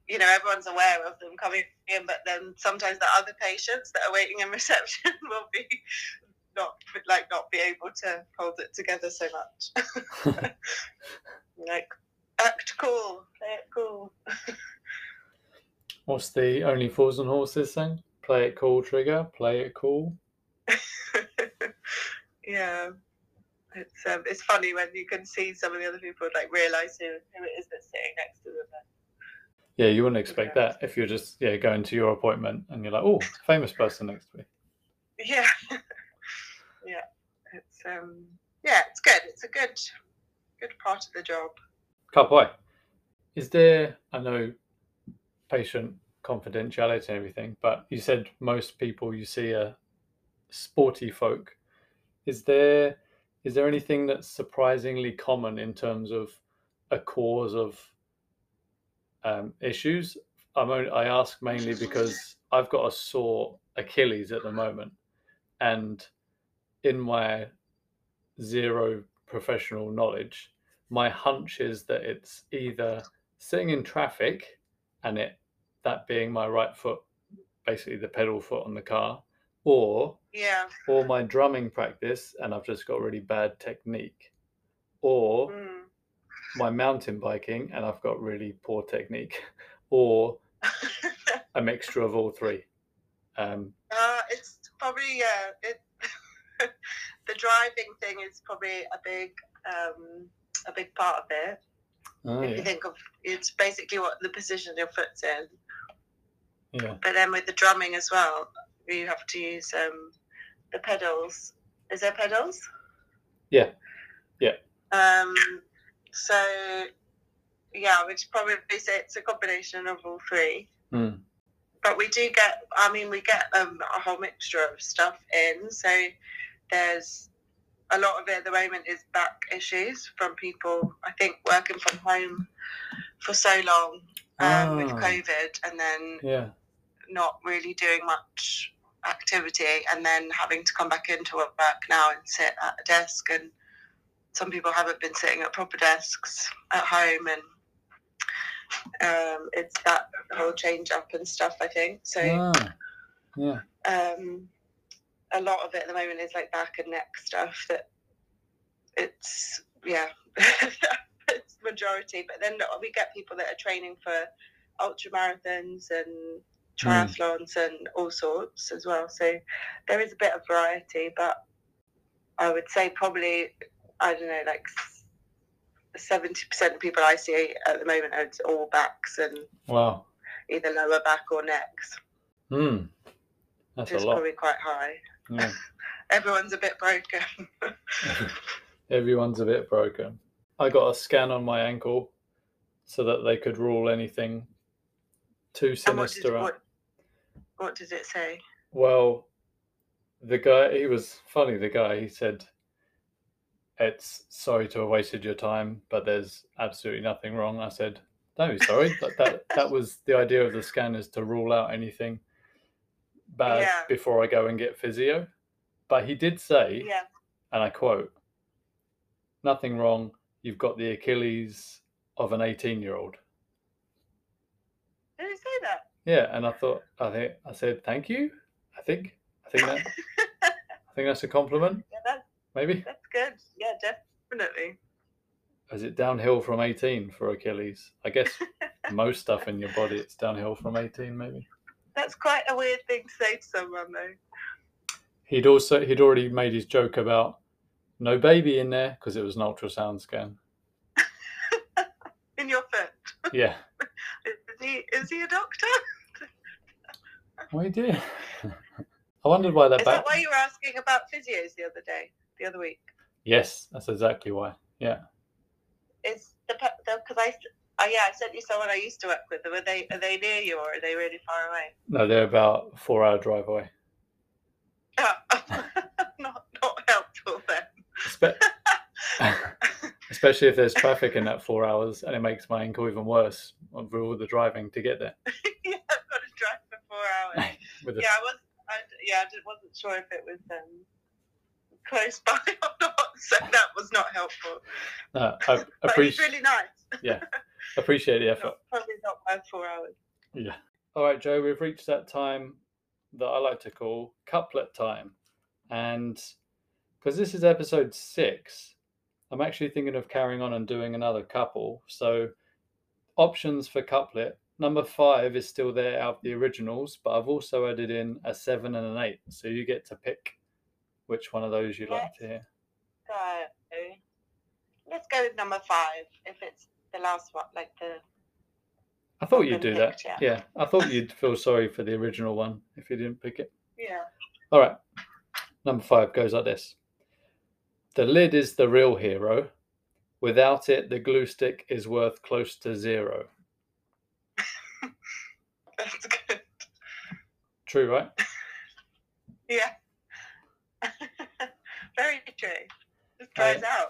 You 0.09 0.19
know, 0.19 0.29
everyone's 0.29 0.67
aware 0.67 1.07
of 1.07 1.19
them 1.21 1.37
coming 1.41 1.63
in, 1.89 2.05
but 2.07 2.19
then 2.27 2.55
sometimes 2.57 2.99
the 2.99 3.07
other 3.17 3.33
patients 3.41 3.93
that 3.93 4.03
are 4.09 4.13
waiting 4.13 4.41
in 4.41 4.51
reception 4.51 5.13
will 5.31 5.49
be 5.53 5.67
not 6.57 6.75
like 7.09 7.27
not 7.31 7.51
be 7.51 7.59
able 7.59 7.91
to 8.03 8.25
hold 8.37 8.55
it 8.59 8.75
together 8.75 9.09
so 9.09 9.27
much. 9.33 9.95
like 11.69 11.89
act 12.45 12.75
cool, 12.79 13.25
play 13.39 13.55
it 13.55 13.69
cool. 13.75 14.13
What's 16.05 16.31
the 16.31 16.65
Only 16.65 16.89
Fools 16.89 17.19
and 17.19 17.29
Horses 17.29 17.75
thing? 17.75 18.03
Play 18.23 18.47
it 18.47 18.57
cool, 18.57 18.83
Trigger. 18.83 19.27
Play 19.37 19.61
it 19.61 19.75
cool. 19.75 20.17
yeah. 22.47 22.91
It's 23.77 24.07
um, 24.07 24.25
it's 24.27 24.43
funny 24.43 24.75
when 24.75 24.89
you 24.95 25.07
can 25.07 25.25
see 25.25 25.55
some 25.55 25.73
of 25.73 25.81
the 25.81 25.87
other 25.87 25.99
people 25.99 26.29
like 26.35 26.53
realise 26.53 26.97
who, 27.01 27.07
who 27.07 27.45
it 27.45 27.51
is 27.59 27.67
that's 27.71 27.87
sitting 27.87 28.15
next 28.17 28.39
to 28.41 28.51
them. 28.51 28.67
Yeah, 29.77 29.87
you 29.87 30.03
wouldn't 30.03 30.19
expect 30.19 30.57
that 30.57 30.79
if 30.83 30.97
you're 30.97 31.07
just 31.07 31.37
yeah 31.41 31.57
going 31.57 31.85
to 31.85 31.97
your 31.97 32.13
appointment 32.13 32.65
and 32.71 32.83
you're 32.83 32.93
like, 32.93 33.05
oh, 33.05 33.21
famous 33.47 33.73
person 33.73 34.09
next 34.09 34.31
to 34.33 34.39
me. 34.39 34.45
Yeah, 35.25 35.47
yeah. 36.87 37.03
It's 37.55 37.79
um, 37.87 38.25
yeah, 38.65 38.83
it's 38.91 39.01
good. 39.01 39.21
It's 39.27 39.45
a 39.45 39.49
good, 39.49 39.79
good 40.61 40.77
part 40.85 41.05
of 41.05 41.13
the 41.15 41.23
job. 41.23 41.51
Kapai, 42.15 42.51
is 43.37 43.49
there? 43.51 43.99
I 44.13 44.19
know 44.19 44.53
patient 45.51 45.95
confidentiality 46.25 47.09
and 47.09 47.17
everything, 47.17 47.57
but 47.63 47.87
you 47.91 47.99
said 47.99 48.29
most 48.41 48.79
people 48.79 49.15
you 49.15 49.25
see 49.25 49.53
are 49.55 49.77
sporty 50.51 51.11
folk. 51.11 51.57
Is 52.27 52.43
there 52.43 52.97
is 53.45 53.55
there 53.55 53.69
anything 53.69 54.07
that's 54.07 54.29
surprisingly 54.29 55.13
common 55.13 55.59
in 55.59 55.73
terms 55.73 56.11
of 56.11 56.31
a 56.91 56.99
cause 56.99 57.55
of 57.55 57.79
um, 59.25 59.55
issues? 59.61 60.17
I'm 60.57 60.71
only, 60.71 60.91
I 60.91 61.05
ask 61.05 61.41
mainly 61.43 61.75
because 61.75 62.37
I've 62.53 62.69
got 62.69 62.87
a 62.87 62.91
sore 62.91 63.57
Achilles 63.77 64.33
at 64.33 64.43
the 64.43 64.53
moment, 64.53 64.93
and 65.61 66.05
in 66.83 66.99
my 66.99 67.47
zero 68.43 69.05
professional 69.27 69.91
knowledge, 69.91 70.53
my 70.91 71.09
hunch 71.09 71.61
is 71.61 71.85
that 71.85 72.03
it's 72.03 72.45
either 72.53 73.03
sitting 73.39 73.71
in 73.71 73.83
traffic 73.83 74.59
and 75.05 75.17
it 75.19 75.39
that 75.83 76.07
being 76.07 76.31
my 76.31 76.47
right 76.47 76.77
foot, 76.77 76.99
basically 77.67 77.97
the 77.97 78.09
pedal 78.09 78.41
foot 78.41 78.67
on 78.67 78.75
the 78.75 78.83
car, 78.83 79.23
or 79.65 80.19
Yeah. 80.33 80.69
or 80.89 81.05
my 81.07 81.23
drumming 81.23 81.71
practice 81.71 82.35
and 82.41 82.53
I've 82.55 82.65
just 82.67 82.87
got 82.87 83.01
really 83.01 83.21
bad 83.21 83.59
technique, 83.59 84.33
or 85.01 85.51
Mm. 85.51 85.85
my 86.57 86.69
mountain 86.71 87.19
biking 87.19 87.71
and 87.73 87.85
I've 87.85 88.01
got 88.03 88.21
really 88.21 88.53
poor 88.63 88.83
technique, 88.83 89.43
or 89.91 90.39
a 91.55 91.63
mixture 91.63 92.03
of 92.03 92.15
all 92.15 92.31
three. 92.31 92.65
Um, 93.37 93.73
uh, 93.91 94.21
it's 94.31 94.59
probably 94.79 95.19
yeah. 95.19 95.51
It, 95.63 95.81
the 97.27 97.35
driving 97.35 97.95
thing 98.03 98.17
is 98.29 98.43
probably 98.45 98.83
a 98.93 98.99
big 99.03 99.33
um, 99.67 100.29
a 100.67 100.73
big 100.73 100.95
part 100.95 101.17
of 101.19 101.25
it. 101.31 101.59
oh, 102.27 102.43
if 102.43 102.57
you 102.57 102.63
think 102.63 102.85
of 102.85 102.95
it's 103.23 103.51
basically 103.53 103.99
what 103.99 104.15
the 104.21 104.29
position 104.29 104.75
your 104.77 104.89
foot's 104.89 105.23
in. 105.23 105.47
yeah, 106.73 106.95
But 107.03 107.15
then 107.15 107.31
with 107.33 107.47
the 107.47 107.53
drumming 107.53 107.95
as 107.95 108.09
well, 108.11 108.49
you 108.89 109.07
have 109.07 109.27
to 109.27 109.39
use 109.39 109.73
um, 109.75 110.11
the 110.73 110.79
pedals. 110.79 111.53
Is 111.91 112.01
there 112.01 112.13
pedals? 112.13 112.61
Yeah. 113.51 113.71
Yeah. 114.41 114.57
Um, 114.93 115.35
so 116.13 116.35
yeah, 117.75 117.97
I 118.01 118.05
would 118.07 118.23
probably 118.33 118.55
say 118.79 118.99
it's 118.99 119.17
a 119.17 119.23
combination 119.23 119.87
of 119.87 119.99
all 120.05 120.19
three. 120.29 120.69
Hmm. 120.93 121.11
But 121.83 121.97
we 121.97 122.09
do 122.09 122.29
get, 122.35 122.59
I 122.77 122.93
mean, 122.93 123.09
we 123.09 123.23
get 123.23 123.45
um, 123.59 123.79
a 123.97 124.01
whole 124.01 124.19
mixture 124.19 124.59
of 124.71 124.83
stuff 124.83 125.19
in. 125.33 125.71
So 125.71 125.89
there's 126.71 127.30
a 127.93 127.99
lot 127.99 128.21
of 128.21 128.29
it 128.29 128.39
at 128.39 128.45
the 128.45 128.51
moment 128.51 128.85
is 128.87 129.01
back 129.13 129.43
issues 129.55 130.11
from 130.17 130.35
people, 130.37 130.95
I 131.05 131.13
think, 131.13 131.37
working 131.49 131.79
from 131.79 131.99
home 131.99 132.47
for 133.21 133.35
so 133.35 133.61
long 133.67 134.01
um, 134.39 134.77
with 134.77 134.93
Ah. 134.93 135.01
COVID 135.01 135.61
and 135.65 135.79
then 135.79 136.19
yeah, 136.23 136.49
not 137.09 137.39
really 137.45 137.75
doing 137.75 138.01
much 138.07 138.73
activity 139.09 139.85
and 139.93 140.05
then 140.05 140.31
having 140.31 140.63
to 140.65 140.73
come 140.75 140.89
back 140.89 141.09
into 141.09 141.37
work 141.37 141.53
now 141.89 142.11
and 142.11 142.21
sit 142.25 142.55
at 142.63 142.75
a 142.81 142.85
desk. 142.85 143.31
And 143.31 143.51
some 144.33 144.51
people 144.51 144.73
haven't 144.73 145.01
been 145.01 145.15
sitting 145.15 145.43
at 145.43 145.53
proper 145.53 145.77
desks 145.77 146.51
at 146.73 146.85
home 146.85 147.27
and 147.27 147.43
um, 149.03 149.49
it's 149.53 149.75
that 149.85 150.09
whole 150.33 150.53
change 150.53 150.91
up 150.91 151.13
and 151.13 151.27
stuff 151.27 151.57
I 151.61 151.67
think. 151.67 152.01
So 152.05 152.21
ah, 152.23 152.73
yeah, 153.37 153.61
um, 153.87 154.49
a 155.33 155.41
lot 155.41 155.65
of 155.65 155.75
it 155.75 155.83
at 155.83 155.89
the 155.89 155.95
moment 155.95 156.21
is 156.21 156.33
like 156.35 156.51
back 156.53 156.75
and 156.79 156.91
neck 156.91 157.17
stuff 157.17 157.67
that 157.69 157.89
it's 158.97 159.63
yeah 159.85 160.07
it's 160.37 161.57
majority. 161.63 162.25
But 162.27 162.41
then 162.41 162.59
we 162.81 162.91
get 162.93 163.15
people 163.15 163.37
that 163.37 163.47
are 163.47 163.59
training 163.59 163.97
for 164.03 164.13
ultra 164.81 165.11
marathons 165.11 165.91
and 165.91 166.41
triathlons 166.81 167.57
and 167.57 167.89
all 167.95 168.11
sorts 168.11 168.73
as 168.73 168.87
well. 168.87 169.09
So 169.09 169.35
there 169.89 170.01
is 170.01 170.13
a 170.13 170.17
bit 170.17 170.33
of 170.33 170.47
variety 170.47 171.11
but 171.17 171.37
i 172.39 172.51
would 172.51 172.69
say 172.69 172.91
probably 172.91 173.49
i 174.01 174.15
don't 174.15 174.27
know 174.27 174.41
like 174.47 174.65
70% 175.99 176.75
of 176.75 176.81
people 176.81 177.03
i 177.05 177.17
see 177.17 177.55
at 177.67 177.81
the 177.81 177.85
moment 177.85 178.15
are 178.15 178.31
all 178.49 178.69
backs 178.71 179.19
and 179.19 179.39
wow, 179.67 180.05
either 180.49 180.73
lower 180.73 181.01
back 181.05 181.23
or 181.33 181.43
necks. 181.43 181.99
Hmm, 182.51 182.85
that's 183.77 183.91
which 183.91 183.93
a 183.93 183.97
is 183.97 184.05
probably 184.05 184.33
quite 184.33 184.57
high 184.65 184.95
Yeah. 185.31 185.53
everyone's 186.11 186.53
a 186.53 186.59
bit 186.59 186.77
broken 186.79 187.21
Everyone's 188.91 189.39
a 189.39 189.47
bit 189.47 189.71
broken. 189.71 190.19
I 190.59 190.69
got 190.69 190.91
a 190.91 190.95
scan 190.95 191.31
on 191.31 191.45
my 191.45 191.61
ankle 191.61 192.11
so 192.85 193.05
that 193.05 193.23
they 193.23 193.37
could 193.37 193.57
rule 193.57 193.89
anything 193.89 194.45
too 195.55 195.71
did, 195.71 195.79
sinister 195.79 196.37
out. 196.37 196.43
what, 196.43 196.61
what 197.59 197.75
does 197.77 197.93
it 197.93 198.05
say? 198.05 198.41
Well, 198.73 199.29
the 200.23 200.39
guy, 200.39 200.77
he 200.77 200.87
was 200.87 201.21
funny. 201.29 201.57
The 201.57 201.69
guy, 201.69 202.01
he 202.01 202.09
said, 202.09 202.45
It's 203.79 204.25
sorry 204.29 204.67
to 204.69 204.81
have 204.81 204.89
wasted 204.89 205.25
your 205.25 205.35
time, 205.35 205.83
but 205.89 206.05
there's 206.05 206.45
absolutely 206.59 207.03
nothing 207.03 207.35
wrong. 207.35 207.61
I 207.61 207.69
said, 207.69 208.01
Don't 208.37 208.59
be 208.59 208.67
sorry. 208.67 208.97
that, 209.01 209.17
that, 209.19 209.45
that 209.55 209.71
was 209.71 209.99
the 210.05 210.17
idea 210.17 210.45
of 210.45 210.53
the 210.53 210.65
scan 210.65 210.97
is 210.97 211.09
to 211.11 211.25
rule 211.25 211.53
out 211.53 211.73
anything 211.73 212.19
bad 213.41 213.63
Yeah. 213.63 213.83
before 213.89 214.23
I 214.23 214.27
go 214.27 214.47
and 214.49 214.59
get 214.59 214.77
physio. 214.79 215.27
But 215.89 216.05
he 216.07 216.15
did 216.15 216.39
say, 216.39 216.85
Yeah. 216.87 217.03
and 217.53 217.63
I 217.63 217.71
quote, 217.71 218.13
nothing 219.43 219.79
wrong. 219.79 220.13
You've 220.43 220.59
got 220.59 220.77
the 220.77 220.91
Achilles 220.93 221.81
of 222.17 222.33
an 222.33 222.43
18 222.43 222.83
year 222.83 222.95
old. 222.97 223.17
Did 225.19 225.31
it 225.31 225.39
say 225.39 225.57
that? 225.63 225.81
Yeah. 226.05 226.27
And 226.37 226.47
I 226.47 226.53
thought, 226.53 226.83
I 226.99 227.11
think, 227.11 227.33
I 227.47 227.53
said, 227.53 227.83
thank 227.85 228.09
you. 228.09 228.31
I 228.79 228.83
think, 228.83 229.17
I 229.47 229.51
think 229.51 229.65
that, 229.67 229.87
I 230.43 230.93
think 230.95 231.09
that's 231.09 231.25
a 231.25 231.29
compliment, 231.29 231.85
yeah, 231.93 231.99
that's, 232.05 232.25
maybe. 232.55 232.83
that's 232.87 233.07
good. 233.13 233.35
Yeah, 233.57 233.73
definitely. 233.83 234.79
Is 235.73 235.83
it 235.83 235.97
downhill 235.97 236.41
from 236.41 236.61
18 236.61 237.11
for 237.11 237.31
Achilles? 237.31 237.93
I 238.05 238.11
guess 238.11 238.31
most 238.93 239.21
stuff 239.21 239.49
in 239.49 239.59
your 239.59 239.73
body, 239.75 239.97
it's 239.97 240.15
downhill 240.17 240.55
from 240.55 240.77
18, 240.77 241.17
maybe. 241.17 241.47
That's 242.01 242.15
quite 242.15 242.45
a 242.49 242.57
weird 242.57 242.81
thing 242.89 243.03
to 243.03 243.25
say 243.25 243.37
to 243.37 243.43
someone, 243.43 243.93
though. 243.93 244.15
He'd 245.27 245.47
also, 245.47 245.85
he'd 245.85 246.01
already 246.01 246.31
made 246.31 246.55
his 246.55 246.65
joke 246.65 246.97
about 246.97 247.41
no 247.99 248.17
baby 248.17 248.59
in 248.59 248.71
there 248.71 248.97
because 248.99 249.17
it 249.17 249.23
was 249.23 249.37
an 249.37 249.43
ultrasound 249.43 250.01
scan. 250.01 250.39
In 252.39 252.49
your 252.49 252.63
foot. 252.73 252.91
Yeah. 253.35 253.55
Is 254.27 254.67
he, 254.67 254.83
is 254.93 255.09
he 255.11 255.23
a 255.23 255.29
doctor? 255.29 255.67
Oh, 257.55 257.59
he 257.61 257.71
did. 257.71 258.01
I 258.45 259.29
wondered 259.29 259.55
why 259.55 259.69
that 259.69 259.81
Is 259.81 259.85
back. 259.85 260.05
that 260.05 260.07
why 260.07 260.21
you 260.21 260.29
were 260.29 260.37
asking 260.37 260.75
about 260.77 261.01
physios 261.13 261.55
the 261.57 261.65
other 261.65 261.83
day, 261.87 262.13
the 262.39 262.47
other 262.47 262.59
week? 262.59 262.81
Yes, 263.25 263.67
that's 263.73 263.89
exactly 263.89 264.31
why. 264.31 264.53
Yeah. 264.79 264.99
Is 266.05 266.35
the 266.49 266.55
because 266.61 267.17
I 267.19 267.33
oh 267.81 267.87
yeah 267.87 268.01
I 268.09 268.13
sent 268.15 268.35
you 268.35 268.41
someone 268.41 268.71
I 268.71 268.75
used 268.75 269.01
to 269.01 269.07
work 269.09 269.21
with. 269.31 269.41
Were 269.45 269.63
they 269.65 269.87
are 269.91 269.99
they 269.99 270.17
near 270.19 270.41
you 270.41 270.59
or 270.59 270.69
are 270.75 270.81
they 270.81 270.95
really 270.95 271.21
far 271.27 271.49
away? 271.51 271.75
No, 271.89 272.07
they're 272.07 272.25
about 272.25 272.73
a 272.75 272.79
four 272.79 273.05
hour 273.05 273.19
drive 273.19 273.49
away. 273.49 273.71
Oh, 274.99 275.13
not 276.19 276.45
not 276.63 276.83
helpful 276.89 277.43
then. 277.49 277.63
Espe- 278.07 278.37
Especially 280.11 280.49
if 280.49 280.57
there's 280.57 280.75
traffic 280.75 281.15
in 281.15 281.25
that 281.25 281.43
four 281.43 281.65
hours 281.65 282.03
and 282.03 282.15
it 282.17 282.21
makes 282.21 282.49
my 282.51 282.63
ankle 282.63 282.89
even 282.89 283.05
worse 283.05 283.55
with 283.71 283.95
all 283.95 284.17
the 284.17 284.27
driving 284.27 284.71
to 284.73 284.83
get 284.83 284.99
there. 284.99 285.15
yeah, 285.65 285.77
I've 285.91 286.09
got 286.11 286.21
to 286.21 286.33
drive 286.37 286.61
for 286.69 286.79
four 286.89 286.99
hours. 286.99 287.57
Yeah, 287.85 288.09
I 288.11 288.21
was. 288.23 288.35
I, 288.69 288.75
yeah, 289.07 289.23
I 289.23 289.25
wasn't 289.47 289.77
sure 289.77 289.97
if 289.97 290.05
it 290.13 290.23
was 290.27 290.39
um, 290.51 290.85
close 291.89 292.21
by 292.27 292.39
or 292.63 292.71
not, 292.81 293.01
so 293.17 293.37
that 293.41 293.67
was 293.77 293.91
not 293.93 294.07
helpful. 294.15 294.59
no, 295.15 295.37
I 295.49 295.57
But 295.57 295.59
he's 295.59 295.67
appreciate 295.83 296.27
really 296.29 296.41
nice. 296.43 297.03
Appreciate 297.77 298.21
the 298.21 298.31
effort. 298.31 298.45
Not- 298.45 298.71
probably 298.71 298.95
not 299.05 299.19
worth 299.29 299.47
four 299.49 299.67
hours. 299.67 299.95
Yeah. 300.35 300.57
All 300.97 301.05
right, 301.05 301.21
Jo, 301.21 301.41
we've 301.41 301.61
reached 301.61 301.87
that 301.87 302.09
time 302.09 302.55
that 303.15 303.27
I 303.27 303.39
like 303.39 303.61
to 303.61 303.71
call 303.71 304.15
couplet 304.27 304.75
time. 304.75 305.13
And 305.71 306.21
because 306.99 307.17
this 307.17 307.35
is 307.35 307.45
episode 307.45 307.95
six, 307.95 308.75
I'm 309.31 309.41
actually 309.41 309.71
thinking 309.71 309.95
of 309.95 310.09
carrying 310.09 310.43
on 310.43 310.55
and 310.55 310.67
doing 310.67 310.95
another 310.95 311.23
couple. 311.23 311.83
So, 311.87 312.29
options 313.17 313.69
for 313.69 313.83
couplet 313.83 314.39
number 314.59 314.85
five 314.85 315.37
is 315.37 315.49
still 315.49 315.73
there 315.73 316.01
out 316.01 316.17
of 316.17 316.23
the 316.23 316.33
originals, 316.35 316.99
but 317.03 317.19
I've 317.19 317.29
also 317.29 317.71
added 317.71 317.91
in 317.91 318.19
a 318.25 318.35
seven 318.35 318.75
and 318.75 318.87
an 318.87 319.03
eight. 319.03 319.21
So, 319.29 319.49
you 319.49 319.65
get 319.65 319.87
to 319.87 319.97
pick 319.97 320.33
which 321.07 321.33
one 321.33 321.45
of 321.45 321.51
those 321.51 321.79
you'd 321.79 321.91
like 321.91 322.15
to 322.19 322.27
hear. 322.27 322.47
So 323.07 323.15
let's 324.89 325.07
go 325.11 325.23
with 325.23 325.37
number 325.37 325.61
five. 325.67 326.05
If 326.25 326.37
it's 326.43 326.69
the 326.93 327.01
last 327.01 327.31
one, 327.33 327.45
like 327.55 327.71
the 327.81 327.97
I 329.21 329.27
thought 329.27 329.43
you'd 329.43 329.61
do 329.61 329.75
that. 329.75 329.91
picked 329.91 330.05
yet. 330.05 330.19
Yeah, 330.21 330.43
I 330.57 330.65
thought 330.65 330.91
you'd 330.91 331.13
feel 331.13 331.37
sorry 331.37 331.69
for 331.69 331.83
the 331.83 331.95
original 331.95 332.35
one 332.35 332.61
if 332.77 332.89
you 332.89 332.97
didn't 332.97 333.21
pick 333.21 333.39
it. 333.39 333.53
Yeah. 333.79 334.01
All 334.51 334.61
right. 334.61 334.77
Number 335.65 335.83
five 335.83 336.15
goes 336.15 336.33
like 336.33 336.45
this 336.45 336.75
The 337.95 338.05
lid 338.05 338.35
is 338.35 338.55
the 338.55 338.69
real 338.69 338.97
hero. 338.97 339.49
Without 340.23 340.69
it, 340.69 340.91
the 340.91 340.99
glue 340.99 341.27
stick 341.27 341.67
is 341.69 341.89
worth 341.89 342.21
close 342.23 342.57
to 342.57 342.75
zero. 342.75 343.27
That's 345.79 346.07
good. 346.07 346.41
True, 347.67 347.91
right? 347.91 348.11
Yeah. 349.49 349.71
Very 351.97 352.21
true. 352.39 352.51
Just 353.19 353.35
dries 353.35 353.63
uh, 353.65 353.67
out. 353.67 353.89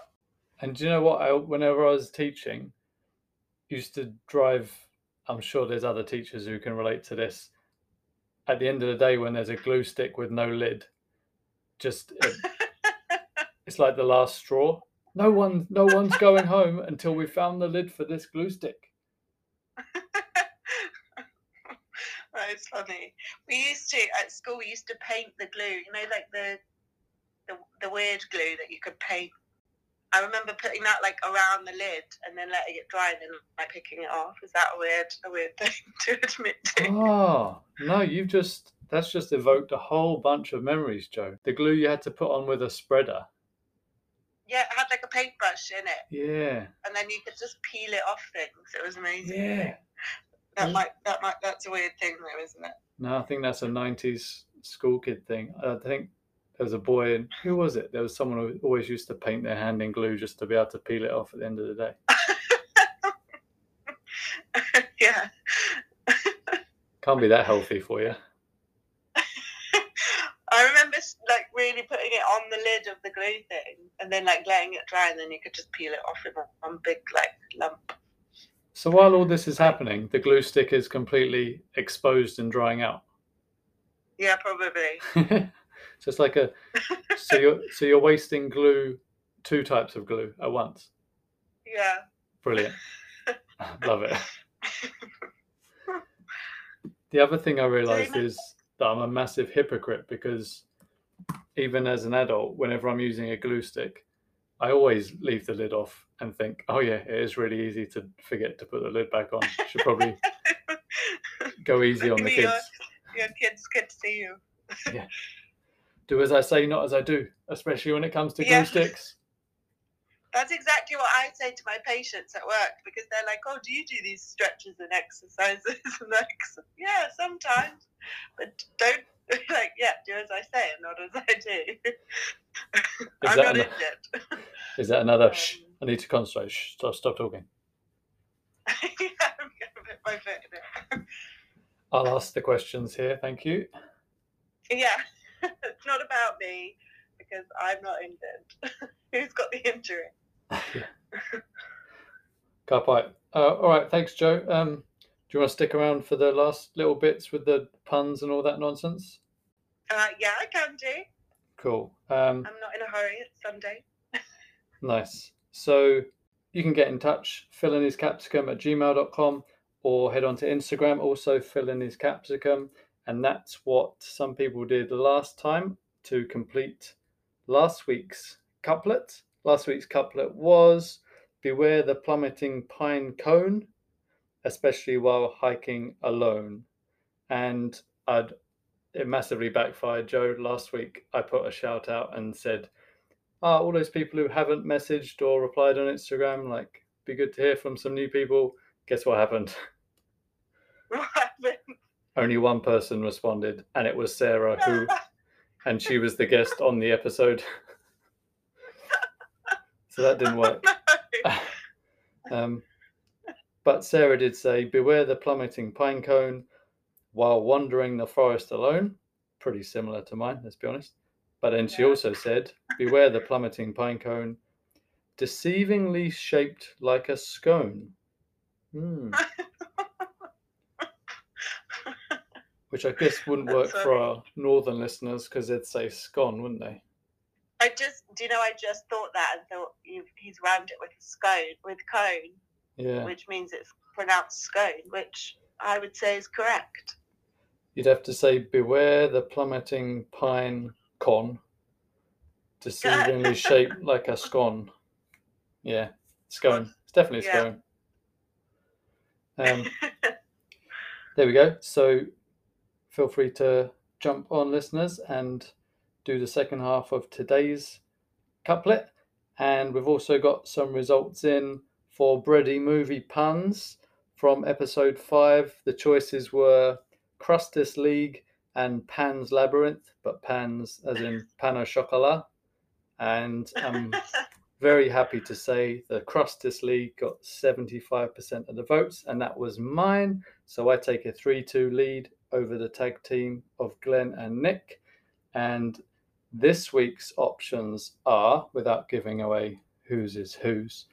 And 0.61 0.75
do 0.75 0.85
you 0.85 0.89
know 0.89 1.03
what? 1.03 1.21
I, 1.21 1.31
whenever 1.33 1.87
I 1.87 1.91
was 1.91 2.09
teaching, 2.09 2.71
used 3.71 3.95
to 3.95 4.13
drive. 4.27 4.71
I'm 5.27 5.41
sure 5.41 5.65
there's 5.65 5.83
other 5.83 6.03
teachers 6.03 6.45
who 6.45 6.59
can 6.59 6.73
relate 6.73 7.03
to 7.05 7.15
this. 7.15 7.49
At 8.47 8.59
the 8.59 8.67
end 8.67 8.83
of 8.83 8.89
the 8.89 9.05
day, 9.05 9.17
when 9.17 9.33
there's 9.33 9.49
a 9.49 9.55
glue 9.55 9.83
stick 9.83 10.17
with 10.17 10.31
no 10.31 10.47
lid, 10.47 10.85
just 11.79 12.11
it, 12.11 12.33
uh, 12.43 13.17
it's 13.67 13.79
like 13.79 13.95
the 13.95 14.03
last 14.03 14.35
straw. 14.35 14.79
No 15.13 15.29
one, 15.29 15.67
no 15.69 15.85
one's 15.85 16.15
going 16.17 16.45
home 16.45 16.79
until 16.79 17.13
we 17.13 17.27
found 17.27 17.61
the 17.61 17.67
lid 17.67 17.91
for 17.91 18.05
this 18.05 18.25
glue 18.25 18.49
stick. 18.49 18.91
that 19.93 20.45
is 22.53 22.67
funny. 22.67 23.13
We 23.47 23.69
used 23.69 23.89
to 23.91 24.01
at 24.19 24.31
school. 24.31 24.57
We 24.57 24.67
used 24.67 24.87
to 24.87 24.95
paint 25.07 25.31
the 25.37 25.47
glue. 25.47 25.65
You 25.65 25.91
know, 25.93 26.09
like 26.09 26.25
the 26.31 26.57
the 27.47 27.55
the 27.81 27.89
weird 27.89 28.23
glue 28.31 28.55
that 28.57 28.69
you 28.69 28.79
could 28.81 28.99
paint. 28.99 29.31
I 30.13 30.19
remember 30.21 30.53
putting 30.61 30.83
that 30.83 30.97
like 31.01 31.17
around 31.23 31.65
the 31.65 31.71
lid 31.71 32.03
and 32.27 32.37
then 32.37 32.49
letting 32.49 32.75
it 32.75 32.87
dry 32.89 33.11
and 33.11 33.17
then 33.21 33.29
like 33.57 33.69
picking 33.71 34.03
it 34.03 34.09
off. 34.11 34.35
Is 34.43 34.51
that 34.51 34.67
a 34.75 34.79
weird 34.79 35.07
a 35.25 35.31
weird 35.31 35.55
thing 35.57 35.71
to 36.05 36.11
admit 36.23 36.55
to? 36.77 36.87
Oh 36.89 37.61
no, 37.79 38.01
you've 38.01 38.27
just 38.27 38.73
that's 38.89 39.11
just 39.11 39.31
evoked 39.31 39.71
a 39.71 39.77
whole 39.77 40.17
bunch 40.17 40.51
of 40.53 40.63
memories, 40.63 41.07
Jo. 41.07 41.37
The 41.45 41.53
glue 41.53 41.73
you 41.73 41.87
had 41.87 42.01
to 42.03 42.11
put 42.11 42.29
on 42.31 42.45
with 42.45 42.61
a 42.61 42.69
spreader. 42.69 43.21
Yeah, 44.47 44.61
it 44.61 44.67
had 44.75 44.87
like 44.91 45.01
a 45.03 45.07
paintbrush 45.07 45.71
in 45.71 45.85
it, 45.87 46.27
Yeah, 46.27 46.65
and 46.85 46.93
then 46.93 47.09
you 47.09 47.19
could 47.23 47.35
just 47.39 47.55
peel 47.63 47.93
it 47.93 48.01
off 48.09 48.21
things. 48.33 48.51
It 48.77 48.85
was 48.85 48.97
amazing. 48.97 49.41
yeah. 49.41 49.75
That 50.57 50.73
might 50.73 50.89
that 51.05 51.21
might 51.21 51.35
that's 51.41 51.65
a 51.67 51.71
weird 51.71 51.93
thing 52.01 52.17
though, 52.19 52.43
isn't 52.43 52.65
it? 52.65 52.71
No, 52.99 53.17
I 53.17 53.21
think 53.21 53.41
that's 53.43 53.61
a 53.61 53.67
'90s 53.67 54.43
school 54.61 54.99
kid 54.99 55.25
thing. 55.25 55.53
I 55.65 55.75
think 55.75 56.09
there 56.61 56.65
was 56.65 56.73
a 56.73 56.77
boy, 56.77 57.15
and 57.15 57.27
who 57.41 57.55
was 57.55 57.75
it? 57.75 57.91
There 57.91 58.03
was 58.03 58.15
someone 58.15 58.37
who 58.37 58.59
always 58.61 58.87
used 58.87 59.07
to 59.07 59.15
paint 59.15 59.41
their 59.43 59.55
hand 59.55 59.81
in 59.81 59.91
glue 59.91 60.15
just 60.15 60.37
to 60.37 60.45
be 60.45 60.53
able 60.53 60.67
to 60.67 60.77
peel 60.77 61.03
it 61.03 61.09
off 61.09 61.33
at 61.33 61.39
the 61.39 61.45
end 61.47 61.59
of 61.59 61.67
the 61.69 61.73
day. 61.73 61.93
yeah. 65.01 65.29
Can't 67.01 67.19
be 67.19 67.27
that 67.29 67.47
healthy 67.47 67.79
for 67.79 67.99
you. 68.03 68.13
I 69.15 70.67
remember 70.67 70.97
like 71.29 71.47
really 71.57 71.81
putting 71.81 72.11
it 72.11 72.21
on 72.31 72.41
the 72.51 72.57
lid 72.57 72.95
of 72.95 73.01
the 73.03 73.09
glue 73.09 73.41
thing 73.49 73.89
and 73.99 74.13
then 74.13 74.25
like 74.25 74.45
letting 74.45 74.75
it 74.75 74.81
dry 74.87 75.09
and 75.09 75.19
then 75.19 75.31
you 75.31 75.39
could 75.41 75.55
just 75.55 75.71
peel 75.71 75.93
it 75.93 75.99
off 76.07 76.23
in 76.27 76.33
one 76.59 76.77
big 76.83 76.97
like 77.15 77.29
lump. 77.59 77.91
So 78.73 78.91
while 78.91 79.15
all 79.15 79.25
this 79.25 79.47
is 79.47 79.57
happening, 79.57 80.09
the 80.11 80.19
glue 80.19 80.43
stick 80.43 80.73
is 80.73 80.87
completely 80.87 81.63
exposed 81.75 82.37
and 82.37 82.51
drying 82.51 82.83
out. 82.83 83.01
Yeah, 84.19 84.35
probably. 84.35 85.49
so 86.01 86.09
it's 86.09 86.19
like 86.19 86.35
a 86.35 86.51
so 87.15 87.37
you're 87.37 87.59
so 87.71 87.85
you're 87.85 87.99
wasting 87.99 88.49
glue, 88.49 88.97
two 89.43 89.63
types 89.63 89.95
of 89.95 90.05
glue 90.05 90.33
at 90.41 90.51
once. 90.51 90.89
Yeah. 91.65 91.99
Brilliant. 92.43 92.73
Love 93.85 94.03
it. 94.03 94.17
The 97.11 97.19
other 97.19 97.37
thing 97.37 97.59
I 97.59 97.65
realized 97.65 98.15
is 98.15 98.39
that 98.79 98.85
I'm 98.85 98.99
a 98.99 99.07
massive 99.07 99.49
hypocrite 99.49 100.07
because 100.07 100.63
even 101.57 101.85
as 101.85 102.05
an 102.05 102.13
adult, 102.13 102.55
whenever 102.55 102.87
I'm 102.87 103.01
using 103.01 103.31
a 103.31 103.37
glue 103.37 103.61
stick, 103.61 104.05
I 104.61 104.71
always 104.71 105.11
leave 105.19 105.45
the 105.45 105.53
lid 105.53 105.73
off 105.73 106.07
and 106.21 106.33
think, 106.33 106.63
oh 106.69 106.79
yeah, 106.79 106.93
it 107.05 107.09
is 107.21 107.35
really 107.35 107.67
easy 107.67 107.85
to 107.87 108.05
forget 108.23 108.57
to 108.59 108.65
put 108.65 108.81
the 108.83 108.89
lid 108.89 109.11
back 109.11 109.33
on. 109.33 109.41
Should 109.67 109.81
probably 109.81 110.15
go 111.65 111.83
easy 111.83 112.09
on 112.09 112.17
the 112.17 112.23
Maybe 112.23 112.43
your- 112.43 112.51
kids. 112.51 112.69
Your 113.17 113.27
kids 113.37 113.67
could 113.67 113.91
see 113.91 114.19
you. 114.19 114.37
Do 116.11 116.21
as 116.21 116.33
I 116.33 116.41
say, 116.41 116.65
not 116.67 116.83
as 116.83 116.93
I 116.93 116.99
do, 116.99 117.25
especially 117.47 117.93
when 117.93 118.03
it 118.03 118.11
comes 118.11 118.33
to 118.33 118.43
glue 118.43 118.51
Yeah. 118.51 118.63
sticks. 118.65 119.15
That's 120.33 120.51
exactly 120.51 120.97
what 120.97 121.07
I 121.15 121.29
say 121.33 121.51
to 121.51 121.63
my 121.65 121.77
patients 121.87 122.35
at 122.35 122.45
work 122.45 122.73
because 122.83 123.05
they're 123.09 123.23
like, 123.25 123.39
"Oh, 123.47 123.57
do 123.63 123.71
you 123.71 123.85
do 123.85 123.95
these 124.03 124.21
stretches 124.21 124.75
and 124.81 124.91
exercises?" 124.91 125.63
and 126.01 126.09
like, 126.11 126.27
"Yeah, 126.77 127.07
sometimes, 127.17 127.87
but 128.37 128.61
don't 128.77 129.05
like, 129.51 129.71
yeah, 129.79 129.91
do 130.05 130.11
as 130.15 130.27
I 130.29 130.41
say 130.53 130.67
and 130.73 130.81
not 130.81 130.97
as 131.01 131.11
I 131.15 131.33
do." 131.39 132.81
I'm 133.25 133.37
not 133.37 133.55
an- 133.55 133.61
in 133.61 133.67
it. 133.67 134.27
Is 134.79 134.89
that 134.89 134.99
another? 135.03 135.31
Shh, 135.33 135.59
Um, 135.59 135.65
I 135.83 135.85
need 135.85 135.99
to 135.99 136.09
concentrate. 136.09 136.51
Shh, 136.51 136.73
stop, 136.73 136.93
stop 136.93 137.15
talking. 137.15 137.45
yeah, 138.67 138.73
I'm 139.39 139.49
gonna 139.61 139.87
put 139.87 139.99
my 140.05 140.17
foot 140.17 140.41
in 140.51 140.99
it. 140.99 141.05
I'll 141.93 142.09
ask 142.17 142.33
the 142.33 142.41
questions 142.41 142.95
here. 142.95 143.17
Thank 143.21 143.45
you. 143.45 143.65
Yeah, 144.69 144.89
it's 145.43 145.85
not 145.87 146.01
about 146.03 146.35
me 146.39 146.75
because 147.17 147.45
I'm 147.59 147.81
not 147.81 147.97
injured. 148.01 148.71
Who's 149.13 149.33
got 149.33 149.51
the 149.51 149.73
injury? 149.73 150.11
Ka 152.67 152.79
pai. 152.79 153.05
Uh, 153.33 153.55
all 153.55 153.69
right. 153.69 153.89
Thanks, 153.89 154.13
Jo. 154.13 154.43
Um, 154.49 154.75
do 154.75 155.37
you 155.37 155.39
want 155.39 155.49
to 155.49 155.53
stick 155.53 155.73
around 155.73 156.05
for 156.05 156.15
the 156.15 156.31
last 156.31 156.71
little 156.75 156.95
bits 156.95 157.31
with 157.31 157.45
the 157.45 157.67
puns 157.85 158.23
and 158.23 158.31
all 158.31 158.43
that 158.43 158.59
nonsense? 158.59 159.19
Uh, 159.89 160.07
yeah, 160.19 160.33
I 160.39 160.45
can 160.45 160.75
do. 160.77 161.03
Cool. 161.57 161.93
Um, 162.09 162.45
I'm 162.47 162.59
not 162.59 162.75
in 162.75 162.81
a 162.81 162.89
hurry. 162.91 163.17
It's 163.19 163.41
Sunday. 163.45 163.83
Nice. 164.81 165.31
So 165.51 166.01
you 166.53 166.63
can 166.63 166.73
get 166.73 166.87
in 166.87 166.99
touch, 166.99 167.47
philandhiscapsicum 167.59 168.51
at 168.51 168.57
gmail.com 168.57 169.43
or 169.83 170.13
head 170.13 170.23
on 170.23 170.35
to 170.37 170.45
Instagram, 170.45 170.99
also 170.99 171.39
philandhiscapsicum. 171.39 172.69
And 173.11 173.21
that's 173.21 173.59
what 173.65 173.95
some 173.99 174.35
people 174.35 174.63
did 174.63 174.89
last 174.89 175.37
time 175.37 175.75
to 176.03 176.23
complete 176.27 176.93
last 177.45 177.85
week's 177.85 178.37
couplet. 178.63 179.23
Last 179.43 179.67
week's 179.67 179.85
couplet 179.85 180.33
was 180.33 180.99
Beware 181.41 181.83
the 181.83 181.95
plummeting 181.95 182.63
pine 182.69 183.11
cone, 183.19 183.67
especially 184.45 184.95
while 184.95 185.35
hiking 185.37 185.95
alone. 186.03 186.63
And 187.29 187.77
I'd 188.07 188.31
it 188.93 189.09
massively 189.09 189.49
backfired, 189.49 190.07
Jo. 190.07 190.33
Last 190.39 190.71
week 190.71 191.05
I 191.13 191.21
put 191.21 191.45
a 191.45 191.51
shout 191.51 191.89
out 191.89 192.17
and 192.17 192.33
said, 192.33 192.69
ah, 193.43 193.59
all 193.59 193.73
those 193.73 193.89
people 193.89 194.19
who 194.19 194.29
haven't 194.29 194.65
messaged 194.65 195.21
or 195.21 195.41
replied 195.41 195.77
on 195.77 195.93
Instagram, 195.93 196.47
like, 196.47 196.85
be 197.03 197.15
good 197.15 197.33
to 197.33 197.41
hear 197.41 197.57
from 197.57 197.75
some 197.75 197.93
new 197.93 198.07
people. 198.07 198.53
Guess 198.87 199.05
what 199.05 199.17
happened? 199.17 199.53
What 200.87 201.09
happened? 201.13 201.80
Only 202.17 202.37
one 202.37 202.59
person 202.59 203.01
responded, 203.01 203.63
and 203.75 203.87
it 203.87 203.95
was 203.95 204.15
Sarah, 204.15 204.61
who, 204.63 204.87
and 205.65 205.81
she 205.81 205.97
was 205.97 206.15
the 206.17 206.25
guest 206.25 206.59
on 206.61 206.79
the 206.79 206.91
episode. 206.91 207.43
so 209.89 210.01
that 210.01 210.19
didn't 210.19 210.37
work. 210.37 210.63
Um, 212.29 212.63
but 213.65 213.83
Sarah 213.83 214.17
did 214.17 214.35
say, 214.35 214.63
beware 214.63 215.03
the 215.03 215.15
plummeting 215.15 215.73
pine 215.73 216.01
cone 216.01 216.45
while 217.11 217.41
wandering 217.41 217.97
the 217.97 218.07
forest 218.07 218.51
alone. 218.51 218.95
Pretty 219.39 219.63
similar 219.63 220.01
to 220.03 220.15
mine, 220.15 220.39
let's 220.43 220.55
be 220.55 220.67
honest. 220.67 220.93
But 221.41 221.49
then 221.49 221.67
she 221.67 221.81
Yeah. 221.81 221.89
also 221.89 222.13
said, 222.13 222.53
beware 222.77 223.09
the 223.09 223.19
plummeting 223.19 223.73
pine 223.73 223.99
cone, 223.99 224.37
deceivingly 225.17 226.11
shaped 226.13 226.75
like 226.79 227.09
a 227.09 227.17
scone. 227.17 227.91
Hmm. 228.71 229.11
Which 232.71 232.85
I 232.85 232.91
guess 232.91 233.27
wouldn't 233.27 233.49
work 233.49 233.69
for 233.69 233.93
our 233.93 234.23
northern 234.35 234.79
listeners 234.79 235.27
because 235.27 235.47
they'd 235.49 235.65
say 235.65 235.89
scone, 235.89 236.41
wouldn't 236.41 236.61
they? 236.61 236.81
I 237.59 237.69
just, 237.77 238.03
do 238.15 238.23
you 238.23 238.29
know, 238.29 238.39
I 238.39 238.53
just 238.59 238.89
thought 238.89 239.09
that 239.13 239.35
and 239.37 239.47
thought 239.47 239.73
you've, 239.85 240.05
he's 240.15 240.37
round 240.43 240.71
it 240.71 240.77
with 240.79 240.89
scone, 240.97 241.53
with 241.63 241.77
cone, 241.93 242.31
Yeah. 242.77 243.03
which 243.05 243.27
means 243.27 243.51
it's 243.53 243.69
pronounced 243.93 244.39
scone, 244.41 244.81
which 244.89 245.37
I 245.59 245.77
would 245.77 245.95
say 245.95 246.17
is 246.17 246.27
correct. 246.27 246.95
You'd 247.75 247.85
have 247.85 248.01
to 248.03 248.13
say, 248.13 248.39
beware 248.39 249.07
the 249.07 249.21
plummeting 249.21 250.05
pine 250.11 250.71
con, 250.99 251.37
deceivingly 252.61 253.35
shaped 253.47 253.83
like 253.83 254.07
a 254.07 254.17
scone. 254.17 254.71
Yeah, 255.61 255.89
scone. 256.29 256.73
It's 256.83 256.93
definitely 256.93 257.27
Yeah. 257.27 257.39
scone. 257.39 257.61
Um, 259.37 259.65
there 261.15 261.27
we 261.27 261.33
go. 261.33 261.57
So 261.59 262.01
feel 262.91 263.07
free 263.07 263.31
to 263.31 263.71
jump 263.99 264.27
on, 264.29 264.51
listeners, 264.51 264.99
and 264.99 265.51
do 266.03 266.19
the 266.19 266.27
second 266.27 266.59
half 266.59 266.91
of 266.91 267.09
today's 267.09 267.79
couplet. 268.45 268.89
And 269.39 269.73
we've 269.73 269.87
also 269.87 270.19
got 270.19 270.47
some 270.47 270.73
results 270.73 271.23
in 271.23 271.61
for 271.89 272.21
bready 272.21 272.61
movie 272.61 272.99
puns 272.99 273.77
from 274.15 274.45
episode 274.45 274.99
five. 274.99 275.55
The 275.65 275.73
choices 275.73 276.33
were 276.33 276.77
Crustus 277.17 277.77
League 277.77 278.23
and 278.55 278.85
Pan's 278.87 279.31
Labyrinth, 279.31 279.93
but 280.03 280.21
Pan's 280.21 280.81
as 280.85 280.99
in 280.99 281.25
Pain 281.41 281.57
au 281.57 281.63
chocolat. 281.63 282.25
And 282.99 283.51
I'm 283.55 283.93
very 284.59 284.89
happy 284.89 285.21
to 285.21 285.33
say 285.33 285.83
the 285.87 286.01
Crustus 286.01 286.61
League 286.61 286.97
got 286.97 287.21
75% 287.23 288.49
of 288.49 288.55
the 288.55 288.63
votes, 288.63 289.05
and 289.07 289.21
that 289.21 289.37
was 289.37 289.59
mine. 289.59 290.21
So 290.45 290.69
I 290.69 290.77
take 290.77 291.05
a 291.05 291.11
3 291.13 291.41
2 291.41 291.71
lead 291.71 292.09
over 292.31 292.57
the 292.57 292.69
tag 292.69 293.01
team 293.03 293.43
of 293.59 293.79
Glenn 293.81 294.13
and 294.17 294.41
Nick. 294.41 294.81
And 295.33 295.81
this 296.33 296.71
week's 296.71 297.13
options 297.17 297.93
are, 298.05 298.47
without 298.53 298.89
giving 298.89 299.21
away 299.21 299.59
whose 299.83 300.15
is 300.15 300.33
whose, 300.33 300.85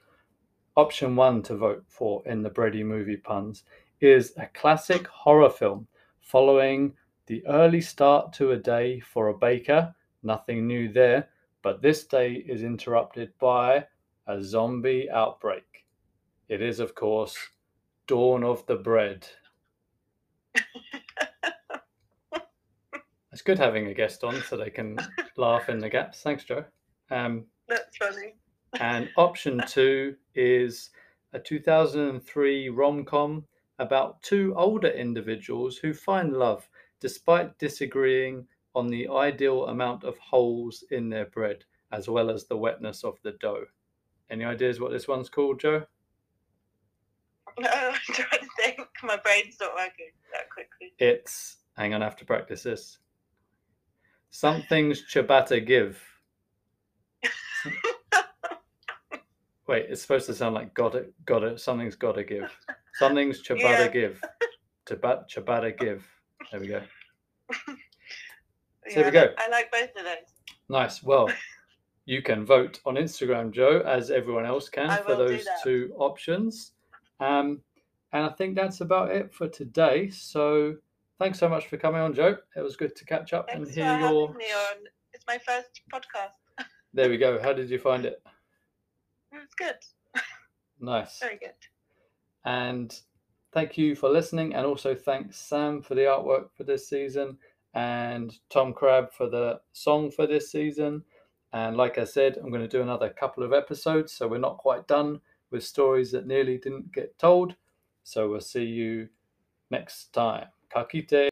option 0.76 1.16
one 1.16 1.42
to 1.42 1.56
vote 1.56 1.84
for 1.88 2.22
in 2.26 2.42
the 2.42 2.50
Brady 2.50 2.84
movie 2.84 3.16
puns 3.16 3.64
is 4.00 4.32
a 4.36 4.46
classic 4.46 5.06
horror 5.08 5.50
film 5.50 5.86
following 6.20 6.92
the 7.26 7.44
early 7.46 7.80
start 7.80 8.32
to 8.32 8.52
a 8.52 8.56
day 8.56 9.00
for 9.00 9.28
a 9.28 9.36
baker. 9.36 9.94
Nothing 10.22 10.66
new 10.66 10.92
there, 10.92 11.28
but 11.62 11.82
this 11.82 12.04
day 12.04 12.44
is 12.46 12.62
interrupted 12.62 13.32
by 13.38 13.86
a 14.26 14.42
zombie 14.42 15.10
outbreak. 15.10 15.84
It 16.48 16.62
is, 16.62 16.80
of 16.80 16.94
course, 16.94 17.36
Dawn 18.06 18.44
of 18.44 18.64
the 18.66 18.76
Bread. 18.76 19.26
It's 23.38 23.44
good 23.44 23.60
having 23.60 23.86
a 23.86 23.94
guest 23.94 24.24
on 24.24 24.42
so 24.48 24.56
they 24.56 24.68
can 24.68 24.98
laugh 25.36 25.68
in 25.68 25.78
the 25.78 25.88
gaps. 25.88 26.22
Thanks, 26.22 26.42
Jo. 26.42 26.64
Um, 27.12 27.44
That's 27.68 27.96
funny. 27.96 28.34
and 28.80 29.08
option 29.16 29.62
two 29.68 30.16
is 30.34 30.90
a 31.32 31.38
2003 31.38 32.68
rom 32.70 33.04
com 33.04 33.44
about 33.78 34.20
two 34.22 34.54
older 34.56 34.88
individuals 34.88 35.76
who 35.76 35.94
find 35.94 36.32
love 36.32 36.68
despite 36.98 37.56
disagreeing 37.60 38.44
on 38.74 38.88
the 38.88 39.06
ideal 39.06 39.66
amount 39.66 40.02
of 40.02 40.18
holes 40.18 40.82
in 40.90 41.08
their 41.08 41.26
bread 41.26 41.62
as 41.92 42.08
well 42.08 42.30
as 42.30 42.46
the 42.46 42.56
wetness 42.56 43.04
of 43.04 43.20
the 43.22 43.36
dough. 43.40 43.66
Any 44.30 44.46
ideas 44.46 44.80
what 44.80 44.90
this 44.90 45.06
one's 45.06 45.30
called, 45.30 45.60
Jo? 45.60 45.84
No, 47.60 47.70
I'm 47.70 47.94
trying 48.14 48.40
to 48.40 48.48
think. 48.60 48.80
My 49.04 49.16
brain's 49.16 49.58
not 49.60 49.74
working 49.76 50.10
that 50.32 50.50
quickly. 50.50 50.92
It's, 50.98 51.58
hang 51.76 51.94
on, 51.94 52.02
I 52.02 52.04
have 52.04 52.16
to 52.16 52.24
practice 52.24 52.64
this. 52.64 52.98
Something's 54.30 55.02
ciabatta 55.12 55.64
give. 55.66 56.00
Wait, 59.66 59.86
it's 59.90 60.00
supposed 60.00 60.26
to 60.26 60.34
sound 60.34 60.54
like 60.54 60.72
got 60.74 60.94
it, 60.94 61.12
got 61.26 61.42
it. 61.42 61.60
Something's 61.60 61.94
got 61.96 62.12
to 62.12 62.24
give. 62.24 62.50
Something's 62.94 63.42
ciabatta 63.46 63.60
Yeah. 63.86 63.88
give. 63.88 64.20
Ciabatta, 64.88 65.28
ciabatta 65.28 65.78
give. 65.78 66.06
There 66.50 66.60
we 66.60 66.68
go. 66.68 66.80
Yeah, 68.88 68.94
there 68.94 69.02
we 69.04 69.08
I 69.08 69.10
go. 69.10 69.20
like- 69.20 69.34
I 69.38 69.48
like 69.50 69.70
both 69.70 69.90
of 69.90 70.04
those. 70.04 70.54
Nice. 70.70 71.02
Well, 71.02 71.30
you 72.06 72.22
can 72.22 72.46
vote 72.46 72.80
on 72.86 72.94
Instagram, 72.94 73.50
Jo, 73.52 73.80
as 73.80 74.10
everyone 74.10 74.46
else 74.46 74.68
can 74.70 74.88
I 74.88 74.96
for 74.98 75.14
those 75.16 75.46
two 75.62 75.92
options. 75.98 76.72
Um, 77.20 77.60
and 78.12 78.24
I 78.24 78.30
think 78.30 78.54
that's 78.56 78.80
about 78.80 79.10
it 79.10 79.34
for 79.34 79.48
today. 79.48 80.08
So 80.08 80.76
thanks 81.18 81.38
so 81.38 81.48
much 81.48 81.66
for 81.66 81.76
coming 81.76 82.00
on, 82.00 82.14
Jo. 82.14 82.36
It 82.56 82.60
was 82.60 82.76
good 82.76 82.96
to 82.96 83.04
catch 83.04 83.32
up 83.32 83.48
Thanks 83.50 83.68
and 83.68 83.76
hear 83.76 83.98
your. 83.98 84.34
me 84.34 84.44
on. 84.44 84.84
It's 85.12 85.24
my 85.26 85.38
first 85.38 85.82
podcast. 85.92 86.32
There 86.94 87.10
we 87.10 87.18
go. 87.18 87.38
How 87.40 87.52
did 87.52 87.68
you 87.68 87.78
find 87.78 88.06
it? 88.06 88.22
It's 89.32 89.54
good. 89.54 89.76
Nice. 90.80 91.18
Very 91.18 91.36
good. 91.38 91.50
And 92.44 92.98
thank 93.52 93.76
you 93.76 93.94
for 93.96 94.08
listening. 94.08 94.54
And 94.54 94.64
also 94.64 94.94
thanks 94.94 95.36
Sam 95.36 95.82
for 95.82 95.94
the 95.96 96.02
artwork 96.02 96.50
for 96.56 96.62
this 96.64 96.88
season 96.88 97.36
and 97.74 98.32
Tom 98.48 98.72
Crabb 98.72 99.12
for 99.12 99.28
the 99.28 99.60
song 99.72 100.10
for 100.10 100.26
this 100.26 100.50
season. 100.52 101.02
And 101.52 101.76
like 101.76 101.98
I 101.98 102.04
said, 102.04 102.36
I'm 102.36 102.50
going 102.50 102.62
to 102.62 102.68
do 102.68 102.82
another 102.82 103.10
couple 103.10 103.42
of 103.42 103.52
episodes. 103.52 104.12
So 104.12 104.28
we're 104.28 104.38
not 104.38 104.58
quite 104.58 104.86
done 104.86 105.20
with 105.50 105.64
stories 105.64 106.12
that 106.12 106.26
nearly 106.26 106.58
didn't 106.58 106.92
get 106.92 107.18
told. 107.18 107.56
So 108.04 108.30
we'll 108.30 108.40
see 108.40 108.64
you 108.64 109.08
next 109.70 110.12
time. 110.12 110.46
Ka 110.68 110.84
kite. 110.84 111.30